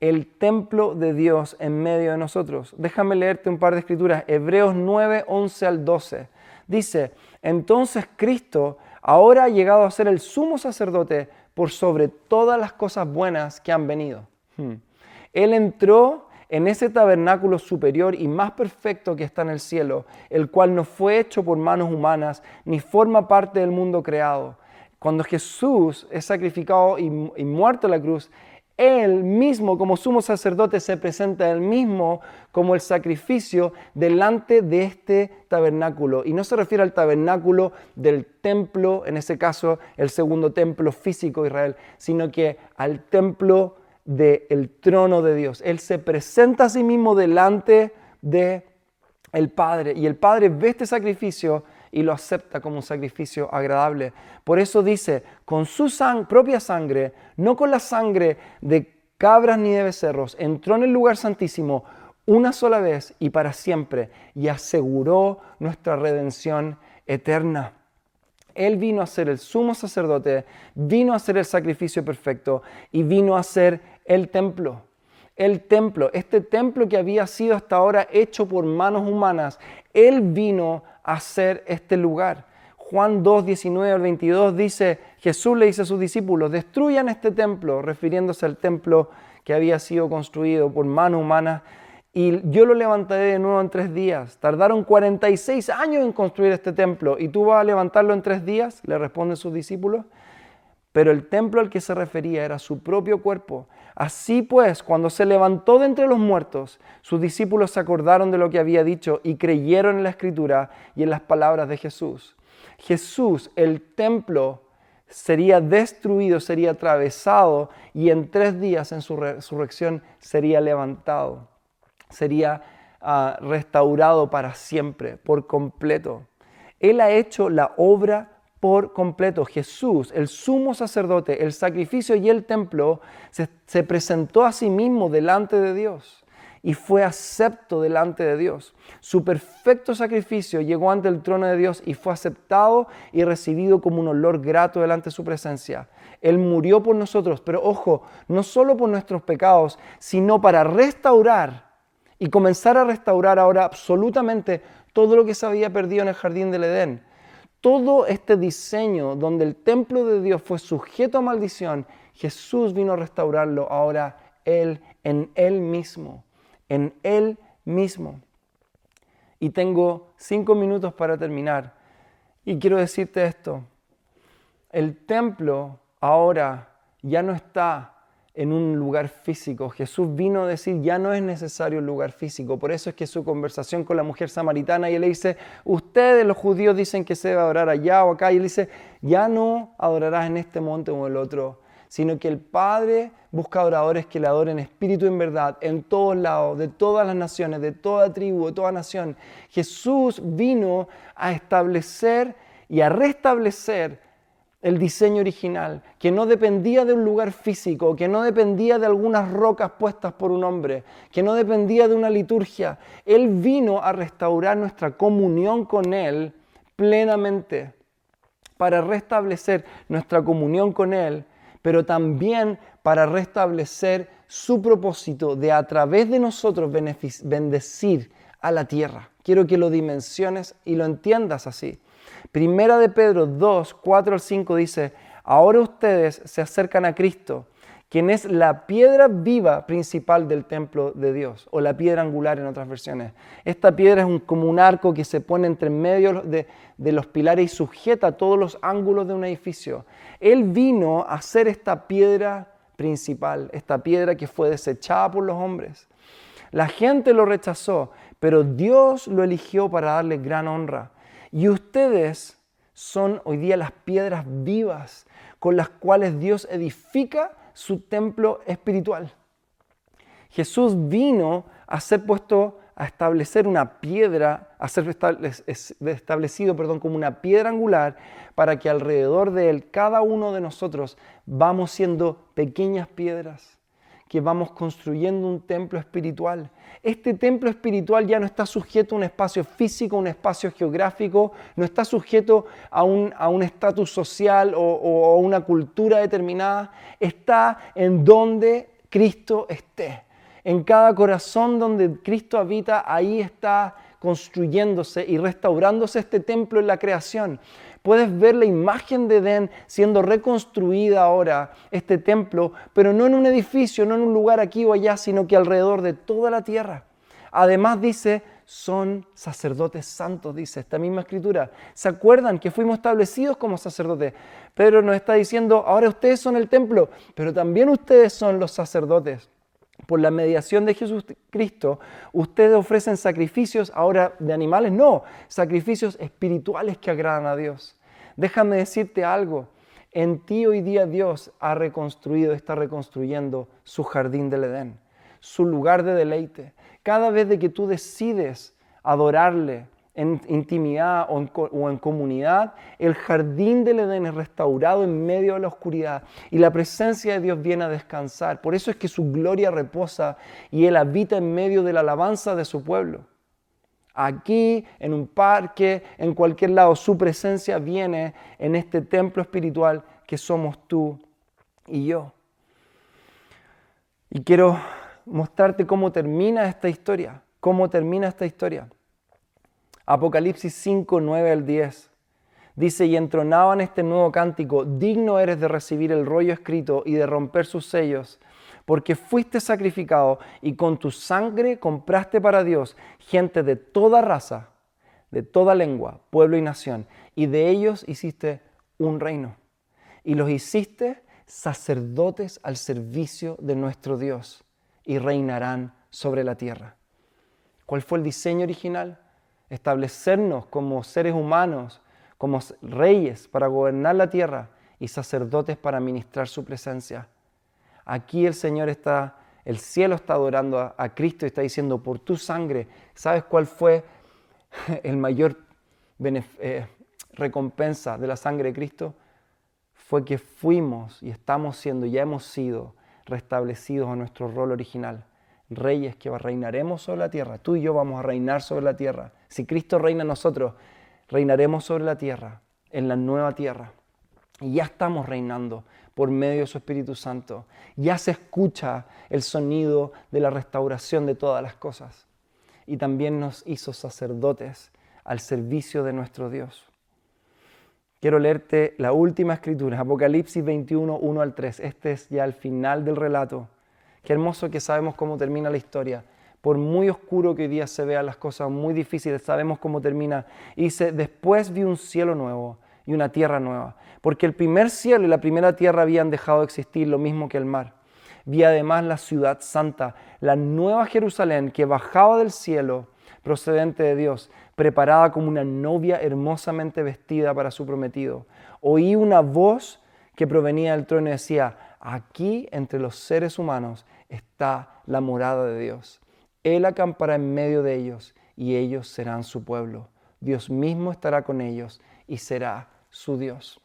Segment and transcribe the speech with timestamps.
[0.00, 2.74] el templo de Dios en medio de nosotros.
[2.76, 6.28] Déjame leerte un par de escrituras, Hebreos 9, 11 al 12.
[6.66, 12.72] Dice, entonces Cristo ahora ha llegado a ser el sumo sacerdote por sobre todas las
[12.72, 14.26] cosas buenas que han venido.
[14.56, 14.74] Hmm.
[15.32, 20.50] Él entró en ese tabernáculo superior y más perfecto que está en el cielo, el
[20.50, 24.56] cual no fue hecho por manos humanas, ni forma parte del mundo creado.
[24.98, 27.04] Cuando Jesús es sacrificado y,
[27.36, 28.28] y muerto en la cruz,
[28.76, 32.20] él mismo como sumo sacerdote se presenta él mismo
[32.52, 36.24] como el sacrificio delante de este tabernáculo.
[36.24, 41.42] Y no se refiere al tabernáculo del templo, en ese caso el segundo templo físico
[41.42, 45.62] de Israel, sino que al templo del trono de Dios.
[45.64, 48.64] Él se presenta a sí mismo delante de
[49.32, 54.12] el Padre y el Padre ve este sacrificio y lo acepta como un sacrificio agradable.
[54.44, 55.90] Por eso dice, con su
[56.28, 61.16] propia sangre, no con la sangre de cabras ni de becerros, entró en el lugar
[61.16, 61.84] santísimo
[62.26, 67.72] una sola vez y para siempre y aseguró nuestra redención eterna.
[68.54, 73.36] Él vino a ser el sumo sacerdote, vino a ser el sacrificio perfecto y vino
[73.36, 74.82] a ser el templo.
[75.36, 79.60] El templo, este templo que había sido hasta ahora hecho por manos humanas,
[79.92, 82.46] Él vino hacer este lugar.
[82.76, 87.82] Juan 2, 19 al 22 dice, Jesús le dice a sus discípulos, destruyan este templo,
[87.82, 89.10] refiriéndose al templo
[89.42, 91.62] que había sido construido por mano humana,
[92.12, 94.38] y yo lo levantaré de nuevo en tres días.
[94.38, 98.80] Tardaron 46 años en construir este templo, y tú vas a levantarlo en tres días,
[98.84, 100.04] le responden sus discípulos.
[100.92, 103.68] Pero el templo al que se refería era su propio cuerpo.
[103.96, 108.50] Así pues, cuando se levantó de entre los muertos, sus discípulos se acordaron de lo
[108.50, 112.36] que había dicho y creyeron en la escritura y en las palabras de Jesús.
[112.76, 114.62] Jesús, el templo,
[115.08, 121.48] sería destruido, sería atravesado y en tres días en su resurrección sería levantado,
[122.10, 122.62] sería
[123.00, 126.26] ah, restaurado para siempre, por completo.
[126.80, 129.44] Él ha hecho la obra por completo.
[129.44, 133.00] Jesús, el sumo sacerdote, el sacrificio y el templo,
[133.30, 136.24] se, presentó a sí mismo delante de Dios
[136.62, 138.74] y fue acepto delante de Dios.
[139.00, 144.00] Su perfecto sacrificio llegó ante el trono de Dios y fue aceptado y recibido como
[144.00, 145.88] un olor grato delante de su presencia.
[146.20, 151.66] Él murió por nosotros, pero ojo, no solo por nuestros pecados, sino para restaurar
[152.18, 156.50] y comenzar a restaurar ahora absolutamente todo lo que se había perdido en el jardín
[156.50, 157.05] del Edén
[157.66, 162.96] todo este diseño donde el templo de Dios fue sujeto a maldición, Jesús vino a
[162.96, 166.22] restaurarlo ahora Él, en Él mismo,
[166.68, 168.20] en Él mismo.
[169.40, 171.74] Y tengo cinco minutos para terminar.
[172.44, 173.64] Y quiero decirte esto,
[174.70, 176.68] el templo ahora
[177.02, 177.95] ya no está
[178.36, 179.70] en un lugar físico.
[179.70, 182.58] Jesús vino a decir, ya no es necesario un lugar físico.
[182.58, 186.26] Por eso es que su conversación con la mujer samaritana, y él le dice, ustedes
[186.26, 188.68] los judíos dicen que se debe adorar allá o acá, y él dice,
[189.00, 193.60] ya no adorarás en este monte o en el otro, sino que el Padre busca
[193.60, 197.72] adoradores que le adoren espíritu en verdad, en todos lados, de todas las naciones, de
[197.72, 199.16] toda tribu, de toda nación.
[199.48, 202.36] Jesús vino a establecer
[202.68, 204.05] y a restablecer
[204.62, 209.32] el diseño original, que no dependía de un lugar físico, que no dependía de algunas
[209.32, 210.82] rocas puestas por un hombre,
[211.12, 212.78] que no dependía de una liturgia.
[213.04, 216.32] Él vino a restaurar nuestra comunión con Él
[216.74, 217.72] plenamente,
[218.56, 221.24] para restablecer nuestra comunión con Él,
[221.62, 229.10] pero también para restablecer su propósito de a través de nosotros bendecir a la tierra.
[229.22, 231.78] Quiero que lo dimensiones y lo entiendas así.
[232.32, 234.92] Primera de Pedro 2, 4 al 5 dice,
[235.24, 237.46] ahora ustedes se acercan a Cristo,
[237.88, 242.46] quien es la piedra viva principal del templo de Dios, o la piedra angular en
[242.46, 243.12] otras versiones.
[243.44, 246.46] Esta piedra es como un arco que se pone entre medio de,
[246.76, 249.86] de los pilares y sujeta todos los ángulos de un edificio.
[250.20, 255.88] Él vino a ser esta piedra principal, esta piedra que fue desechada por los hombres.
[256.50, 257.90] La gente lo rechazó,
[258.20, 260.90] pero Dios lo eligió para darle gran honra.
[261.32, 262.38] Y ustedes
[262.72, 265.06] son hoy día las piedras vivas
[265.38, 269.12] con las cuales Dios edifica su templo espiritual.
[270.30, 277.22] Jesús vino a ser puesto a establecer una piedra, a ser establecido perdón, como una
[277.22, 277.96] piedra angular
[278.34, 283.55] para que alrededor de él cada uno de nosotros vamos siendo pequeñas piedras
[284.08, 286.50] que vamos construyendo un templo espiritual.
[286.82, 291.32] Este templo espiritual ya no está sujeto a un espacio físico, a un espacio geográfico,
[291.56, 298.04] no está sujeto a un estatus social o, o a una cultura determinada, está en
[298.04, 300.04] donde Cristo esté.
[300.44, 306.78] En cada corazón donde Cristo habita, ahí está construyéndose y restaurándose este templo en la
[306.78, 307.40] creación.
[307.86, 313.26] Puedes ver la imagen de Edén siendo reconstruida ahora, este templo, pero no en un
[313.26, 316.82] edificio, no en un lugar aquí o allá, sino que alrededor de toda la tierra.
[317.30, 321.52] Además dice, son sacerdotes santos, dice esta misma escritura.
[321.74, 324.14] ¿Se acuerdan que fuimos establecidos como sacerdotes?
[324.52, 329.30] Pedro nos está diciendo, ahora ustedes son el templo, pero también ustedes son los sacerdotes
[329.86, 331.80] por la mediación de Jesucristo,
[332.12, 337.76] ustedes ofrecen sacrificios ahora de animales, no, sacrificios espirituales que agradan a Dios.
[338.16, 339.48] Déjame decirte algo,
[339.92, 344.78] en ti hoy día Dios ha reconstruido, está reconstruyendo su jardín del Edén,
[345.20, 346.52] su lugar de deleite.
[346.82, 349.66] Cada vez de que tú decides adorarle,
[349.96, 351.18] en intimidad o
[351.68, 356.52] en, comunidad, el jardín del Edén es restaurado en medio de la oscuridad y la
[356.52, 358.42] presencia de Dios viene a descansar.
[358.42, 360.18] Por eso es que su gloria reposa
[360.50, 363.06] y Él habita en medio de la alabanza de su pueblo.
[363.94, 370.18] Aquí, en un parque, en cualquier lado, su presencia viene en este templo espiritual que
[370.18, 371.00] somos tú
[371.66, 372.12] y yo.
[374.10, 374.60] Y quiero
[375.06, 378.68] mostrarte cómo termina esta historia, cómo termina esta historia.
[379.86, 381.90] Apocalipsis 5, 9 al 10.
[382.56, 387.06] Dice, y entronaban este nuevo cántico, digno eres de recibir el rollo escrito y de
[387.06, 388.18] romper sus sellos,
[388.64, 394.48] porque fuiste sacrificado y con tu sangre compraste para Dios gente de toda raza,
[395.12, 398.40] de toda lengua, pueblo y nación, y de ellos hiciste
[398.78, 399.36] un reino,
[400.02, 404.44] y los hiciste sacerdotes al servicio de nuestro Dios,
[404.84, 406.76] y reinarán sobre la tierra.
[407.66, 409.05] ¿Cuál fue el diseño original?
[409.50, 411.80] Establecernos como seres humanos,
[412.18, 417.08] como reyes para gobernar la tierra y sacerdotes para ministrar su presencia.
[417.84, 422.16] Aquí el Señor está, el cielo está adorando a, Cristo y está diciendo, por tu
[422.16, 423.84] sangre, ¿sabes cuál fue
[424.82, 425.38] el mayor
[426.00, 426.66] eh,
[427.12, 428.94] recompensa de la sangre de Cristo?
[429.72, 432.74] Fue que fuimos y estamos siendo, ya hemos sido
[433.04, 435.04] restablecidos a nuestro rol original
[435.50, 437.38] reyes que reinaremos sobre la tierra.
[437.38, 439.12] Tú y yo vamos a reinar sobre la tierra.
[439.28, 440.54] Si Cristo reina en nosotros,
[441.08, 442.40] reinaremos sobre la tierra,
[442.70, 443.72] en la nueva tierra.
[444.40, 447.46] Y ya estamos reinando por medio de su Espíritu Santo.
[447.76, 452.06] Ya se escucha el sonido de la restauración de todas las cosas.
[452.66, 454.72] Y también nos hizo sacerdotes
[455.04, 456.64] al servicio de nuestro Dios.
[458.00, 461.60] Quiero leerte la última escritura, Apocalipsis 21, 1 al 3.
[461.60, 463.48] Este es ya el final del relato.
[464.06, 466.04] Qué hermoso que sabemos cómo termina la historia.
[466.40, 470.26] Por muy oscuro que hoy día se vean las cosas, muy difíciles, sabemos cómo termina.
[470.54, 475.04] Y dice, después vi un cielo nuevo y una tierra nueva, porque el primer cielo
[475.04, 477.72] y la primera tierra habían dejado de existir, lo mismo que el mar.
[478.26, 482.86] Vi además la ciudad santa, la nueva Jerusalén que bajaba del cielo
[483.24, 488.24] procedente de Dios, preparada como una novia hermosamente vestida para su prometido.
[488.60, 489.82] Oí una voz
[490.14, 495.60] que provenía del trono y decía, aquí entre los seres humanos está la morada de
[495.60, 496.00] Dios.
[496.42, 499.88] Él acampará en medio de ellos y ellos serán su pueblo.
[500.20, 503.60] Dios mismo estará con ellos y será su Dios.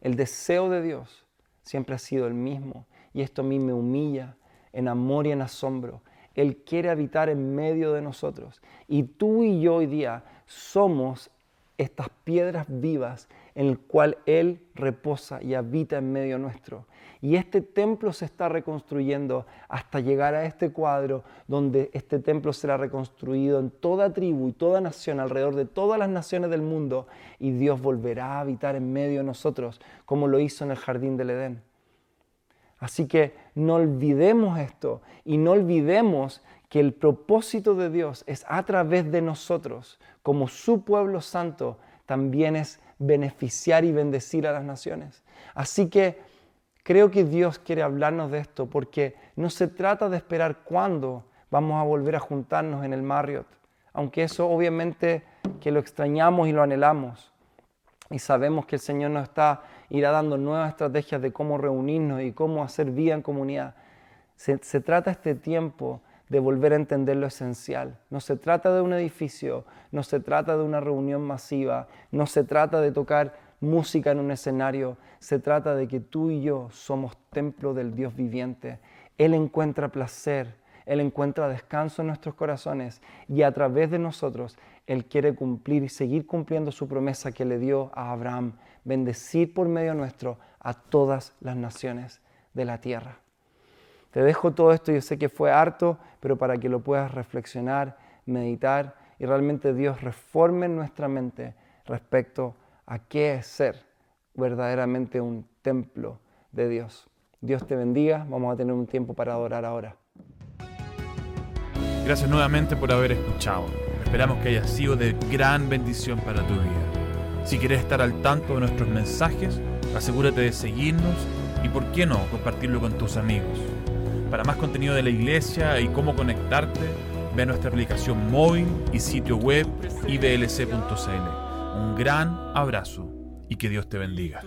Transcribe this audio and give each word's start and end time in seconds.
El 0.00 0.16
deseo 0.16 0.68
de 0.68 0.82
Dios 0.82 1.24
siempre 1.62 1.94
ha 1.94 1.98
sido 1.98 2.26
el 2.26 2.34
mismo 2.34 2.86
y 3.12 3.22
esto 3.22 3.42
a 3.42 3.44
mí 3.44 3.58
me 3.58 3.72
humilla 3.72 4.36
en 4.72 4.88
amor 4.88 5.26
y 5.26 5.32
en 5.32 5.42
asombro. 5.42 6.02
Él 6.34 6.58
quiere 6.58 6.90
habitar 6.90 7.28
en 7.28 7.54
medio 7.54 7.92
de 7.92 8.02
nosotros 8.02 8.60
y 8.88 9.04
tú 9.04 9.42
y 9.42 9.60
yo 9.60 9.76
hoy 9.76 9.86
día 9.86 10.24
somos 10.46 11.30
estas 11.78 12.08
piedras 12.24 12.66
vivas 12.68 13.28
en 13.54 13.66
el 13.68 13.78
cual 13.78 14.18
Él 14.26 14.60
reposa 14.74 15.42
y 15.42 15.54
habita 15.54 15.98
en 15.98 16.12
medio 16.12 16.38
nuestro. 16.38 16.86
Y 17.26 17.34
este 17.34 17.60
templo 17.60 18.12
se 18.12 18.24
está 18.24 18.48
reconstruyendo 18.48 19.46
hasta 19.68 19.98
llegar 19.98 20.36
a 20.36 20.44
este 20.44 20.70
cuadro 20.70 21.24
donde 21.48 21.90
este 21.92 22.20
templo 22.20 22.52
será 22.52 22.76
reconstruido 22.76 23.58
en 23.58 23.70
toda 23.70 24.12
tribu 24.12 24.50
y 24.50 24.52
toda 24.52 24.80
nación, 24.80 25.18
alrededor 25.18 25.56
de 25.56 25.64
todas 25.64 25.98
las 25.98 26.08
naciones 26.08 26.50
del 26.50 26.62
mundo, 26.62 27.08
y 27.40 27.50
Dios 27.50 27.80
volverá 27.82 28.34
a 28.34 28.40
habitar 28.42 28.76
en 28.76 28.92
medio 28.92 29.18
de 29.18 29.24
nosotros, 29.24 29.80
como 30.04 30.28
lo 30.28 30.38
hizo 30.38 30.62
en 30.62 30.70
el 30.70 30.76
jardín 30.76 31.16
del 31.16 31.30
Edén. 31.30 31.62
Así 32.78 33.08
que 33.08 33.34
no 33.56 33.74
olvidemos 33.74 34.60
esto 34.60 35.02
y 35.24 35.36
no 35.36 35.50
olvidemos 35.50 36.44
que 36.68 36.78
el 36.78 36.92
propósito 36.92 37.74
de 37.74 37.90
Dios 37.90 38.22
es 38.28 38.44
a 38.46 38.62
través 38.64 39.10
de 39.10 39.20
nosotros, 39.20 39.98
como 40.22 40.46
su 40.46 40.84
pueblo 40.84 41.20
santo, 41.20 41.78
también 42.06 42.54
es 42.54 42.78
beneficiar 43.00 43.84
y 43.84 43.90
bendecir 43.90 44.46
a 44.46 44.52
las 44.52 44.62
naciones. 44.62 45.24
Así 45.56 45.88
que 45.88 46.35
creo 46.86 47.10
que 47.10 47.24
Dios 47.24 47.58
quiere 47.58 47.82
hablarnos 47.82 48.30
de 48.30 48.38
esto 48.38 48.66
porque 48.66 49.16
no 49.34 49.50
se 49.50 49.66
trata 49.66 50.08
de 50.08 50.18
esperar 50.18 50.58
cuándo 50.58 51.24
vamos 51.50 51.80
a 51.80 51.84
volver 51.84 52.14
a 52.14 52.20
juntarnos 52.20 52.84
en 52.84 52.92
el 52.92 53.02
Marriott, 53.02 53.48
aunque 53.92 54.22
eso 54.22 54.48
obviamente 54.48 55.24
que 55.60 55.72
lo 55.72 55.80
extrañamos 55.80 56.46
y 56.46 56.52
lo 56.52 56.62
anhelamos. 56.62 57.32
Y 58.08 58.20
sabemos 58.20 58.66
que 58.66 58.76
el 58.76 58.80
Señor 58.80 59.10
nos 59.10 59.24
está 59.24 59.64
irá 59.90 60.12
dando 60.12 60.38
nuevas 60.38 60.70
estrategias 60.70 61.20
de 61.20 61.32
cómo 61.32 61.58
reunirnos 61.58 62.22
y 62.22 62.30
cómo 62.30 62.62
hacer 62.62 62.92
vida 62.92 63.14
en 63.14 63.22
comunidad. 63.22 63.74
Se, 64.36 64.56
se 64.58 64.80
trata 64.80 65.10
este 65.10 65.34
tiempo 65.34 66.00
de 66.28 66.38
volver 66.38 66.72
a 66.72 66.76
entender 66.76 67.16
lo 67.16 67.26
esencial. 67.26 67.98
No 68.10 68.20
se 68.20 68.36
trata 68.36 68.72
de 68.72 68.80
un 68.80 68.92
edificio, 68.92 69.64
no 69.90 70.04
se 70.04 70.20
trata 70.20 70.56
de 70.56 70.62
una 70.62 70.78
reunión 70.78 71.22
masiva, 71.22 71.88
no 72.12 72.26
se 72.26 72.44
trata 72.44 72.80
de 72.80 72.92
tocar 72.92 73.34
música 73.60 74.10
en 74.10 74.18
un 74.18 74.30
escenario, 74.30 74.96
se 75.18 75.38
trata 75.38 75.74
de 75.74 75.88
que 75.88 76.00
tú 76.00 76.30
y 76.30 76.42
yo 76.42 76.68
somos 76.70 77.16
templo 77.30 77.74
del 77.74 77.94
Dios 77.94 78.14
viviente. 78.14 78.78
Él 79.18 79.34
encuentra 79.34 79.88
placer, 79.88 80.54
Él 80.84 81.00
encuentra 81.00 81.48
descanso 81.48 82.02
en 82.02 82.08
nuestros 82.08 82.34
corazones 82.34 83.00
y 83.28 83.42
a 83.42 83.52
través 83.52 83.90
de 83.90 83.98
nosotros 83.98 84.56
Él 84.86 85.06
quiere 85.06 85.34
cumplir 85.34 85.82
y 85.82 85.88
seguir 85.88 86.26
cumpliendo 86.26 86.70
su 86.72 86.86
promesa 86.86 87.32
que 87.32 87.44
le 87.44 87.58
dio 87.58 87.90
a 87.94 88.12
Abraham, 88.12 88.52
bendecir 88.84 89.52
por 89.52 89.68
medio 89.68 89.94
nuestro 89.94 90.38
a 90.60 90.74
todas 90.74 91.34
las 91.40 91.56
naciones 91.56 92.20
de 92.54 92.64
la 92.64 92.80
tierra. 92.80 93.18
Te 94.10 94.22
dejo 94.22 94.52
todo 94.52 94.72
esto, 94.72 94.92
yo 94.92 95.00
sé 95.00 95.18
que 95.18 95.28
fue 95.28 95.50
harto, 95.52 95.98
pero 96.20 96.36
para 96.36 96.56
que 96.56 96.68
lo 96.68 96.80
puedas 96.80 97.12
reflexionar, 97.12 97.98
meditar 98.24 98.96
y 99.18 99.26
realmente 99.26 99.74
Dios 99.74 100.00
reforme 100.02 100.68
nuestra 100.68 101.08
mente 101.08 101.54
respecto 101.84 102.54
a 102.86 103.00
qué 103.00 103.34
es 103.34 103.46
ser 103.46 103.84
verdaderamente 104.34 105.20
un 105.20 105.46
templo 105.62 106.18
de 106.52 106.68
Dios. 106.68 107.08
Dios 107.40 107.66
te 107.66 107.76
bendiga, 107.76 108.26
vamos 108.28 108.54
a 108.54 108.56
tener 108.56 108.74
un 108.74 108.86
tiempo 108.86 109.14
para 109.14 109.34
adorar 109.34 109.64
ahora. 109.64 109.96
Gracias 112.04 112.30
nuevamente 112.30 112.76
por 112.76 112.92
haber 112.92 113.12
escuchado. 113.12 113.66
Esperamos 114.04 114.38
que 114.38 114.50
haya 114.50 114.64
sido 114.64 114.94
de 114.94 115.16
gran 115.30 115.68
bendición 115.68 116.20
para 116.20 116.46
tu 116.46 116.54
vida. 116.54 117.44
Si 117.44 117.58
quieres 117.58 117.80
estar 117.80 118.00
al 118.00 118.22
tanto 118.22 118.54
de 118.54 118.60
nuestros 118.60 118.88
mensajes, 118.88 119.60
asegúrate 119.94 120.40
de 120.40 120.52
seguirnos 120.52 121.14
y, 121.64 121.68
por 121.68 121.84
qué 121.92 122.06
no, 122.06 122.24
compartirlo 122.30 122.80
con 122.80 122.96
tus 122.96 123.16
amigos. 123.16 123.58
Para 124.30 124.44
más 124.44 124.56
contenido 124.56 124.94
de 124.94 125.02
la 125.02 125.10
iglesia 125.10 125.80
y 125.80 125.88
cómo 125.88 126.14
conectarte, 126.14 126.80
ve 127.34 127.42
a 127.42 127.46
nuestra 127.46 127.70
aplicación 127.70 128.30
móvil 128.30 128.66
y 128.92 129.00
sitio 129.00 129.36
web 129.36 129.66
iblc.cl. 130.06 131.45
Un 131.76 131.94
gran 131.94 132.52
abrazo 132.54 133.12
y 133.50 133.56
que 133.56 133.68
Dios 133.68 133.86
te 133.86 133.98
bendiga. 133.98 134.42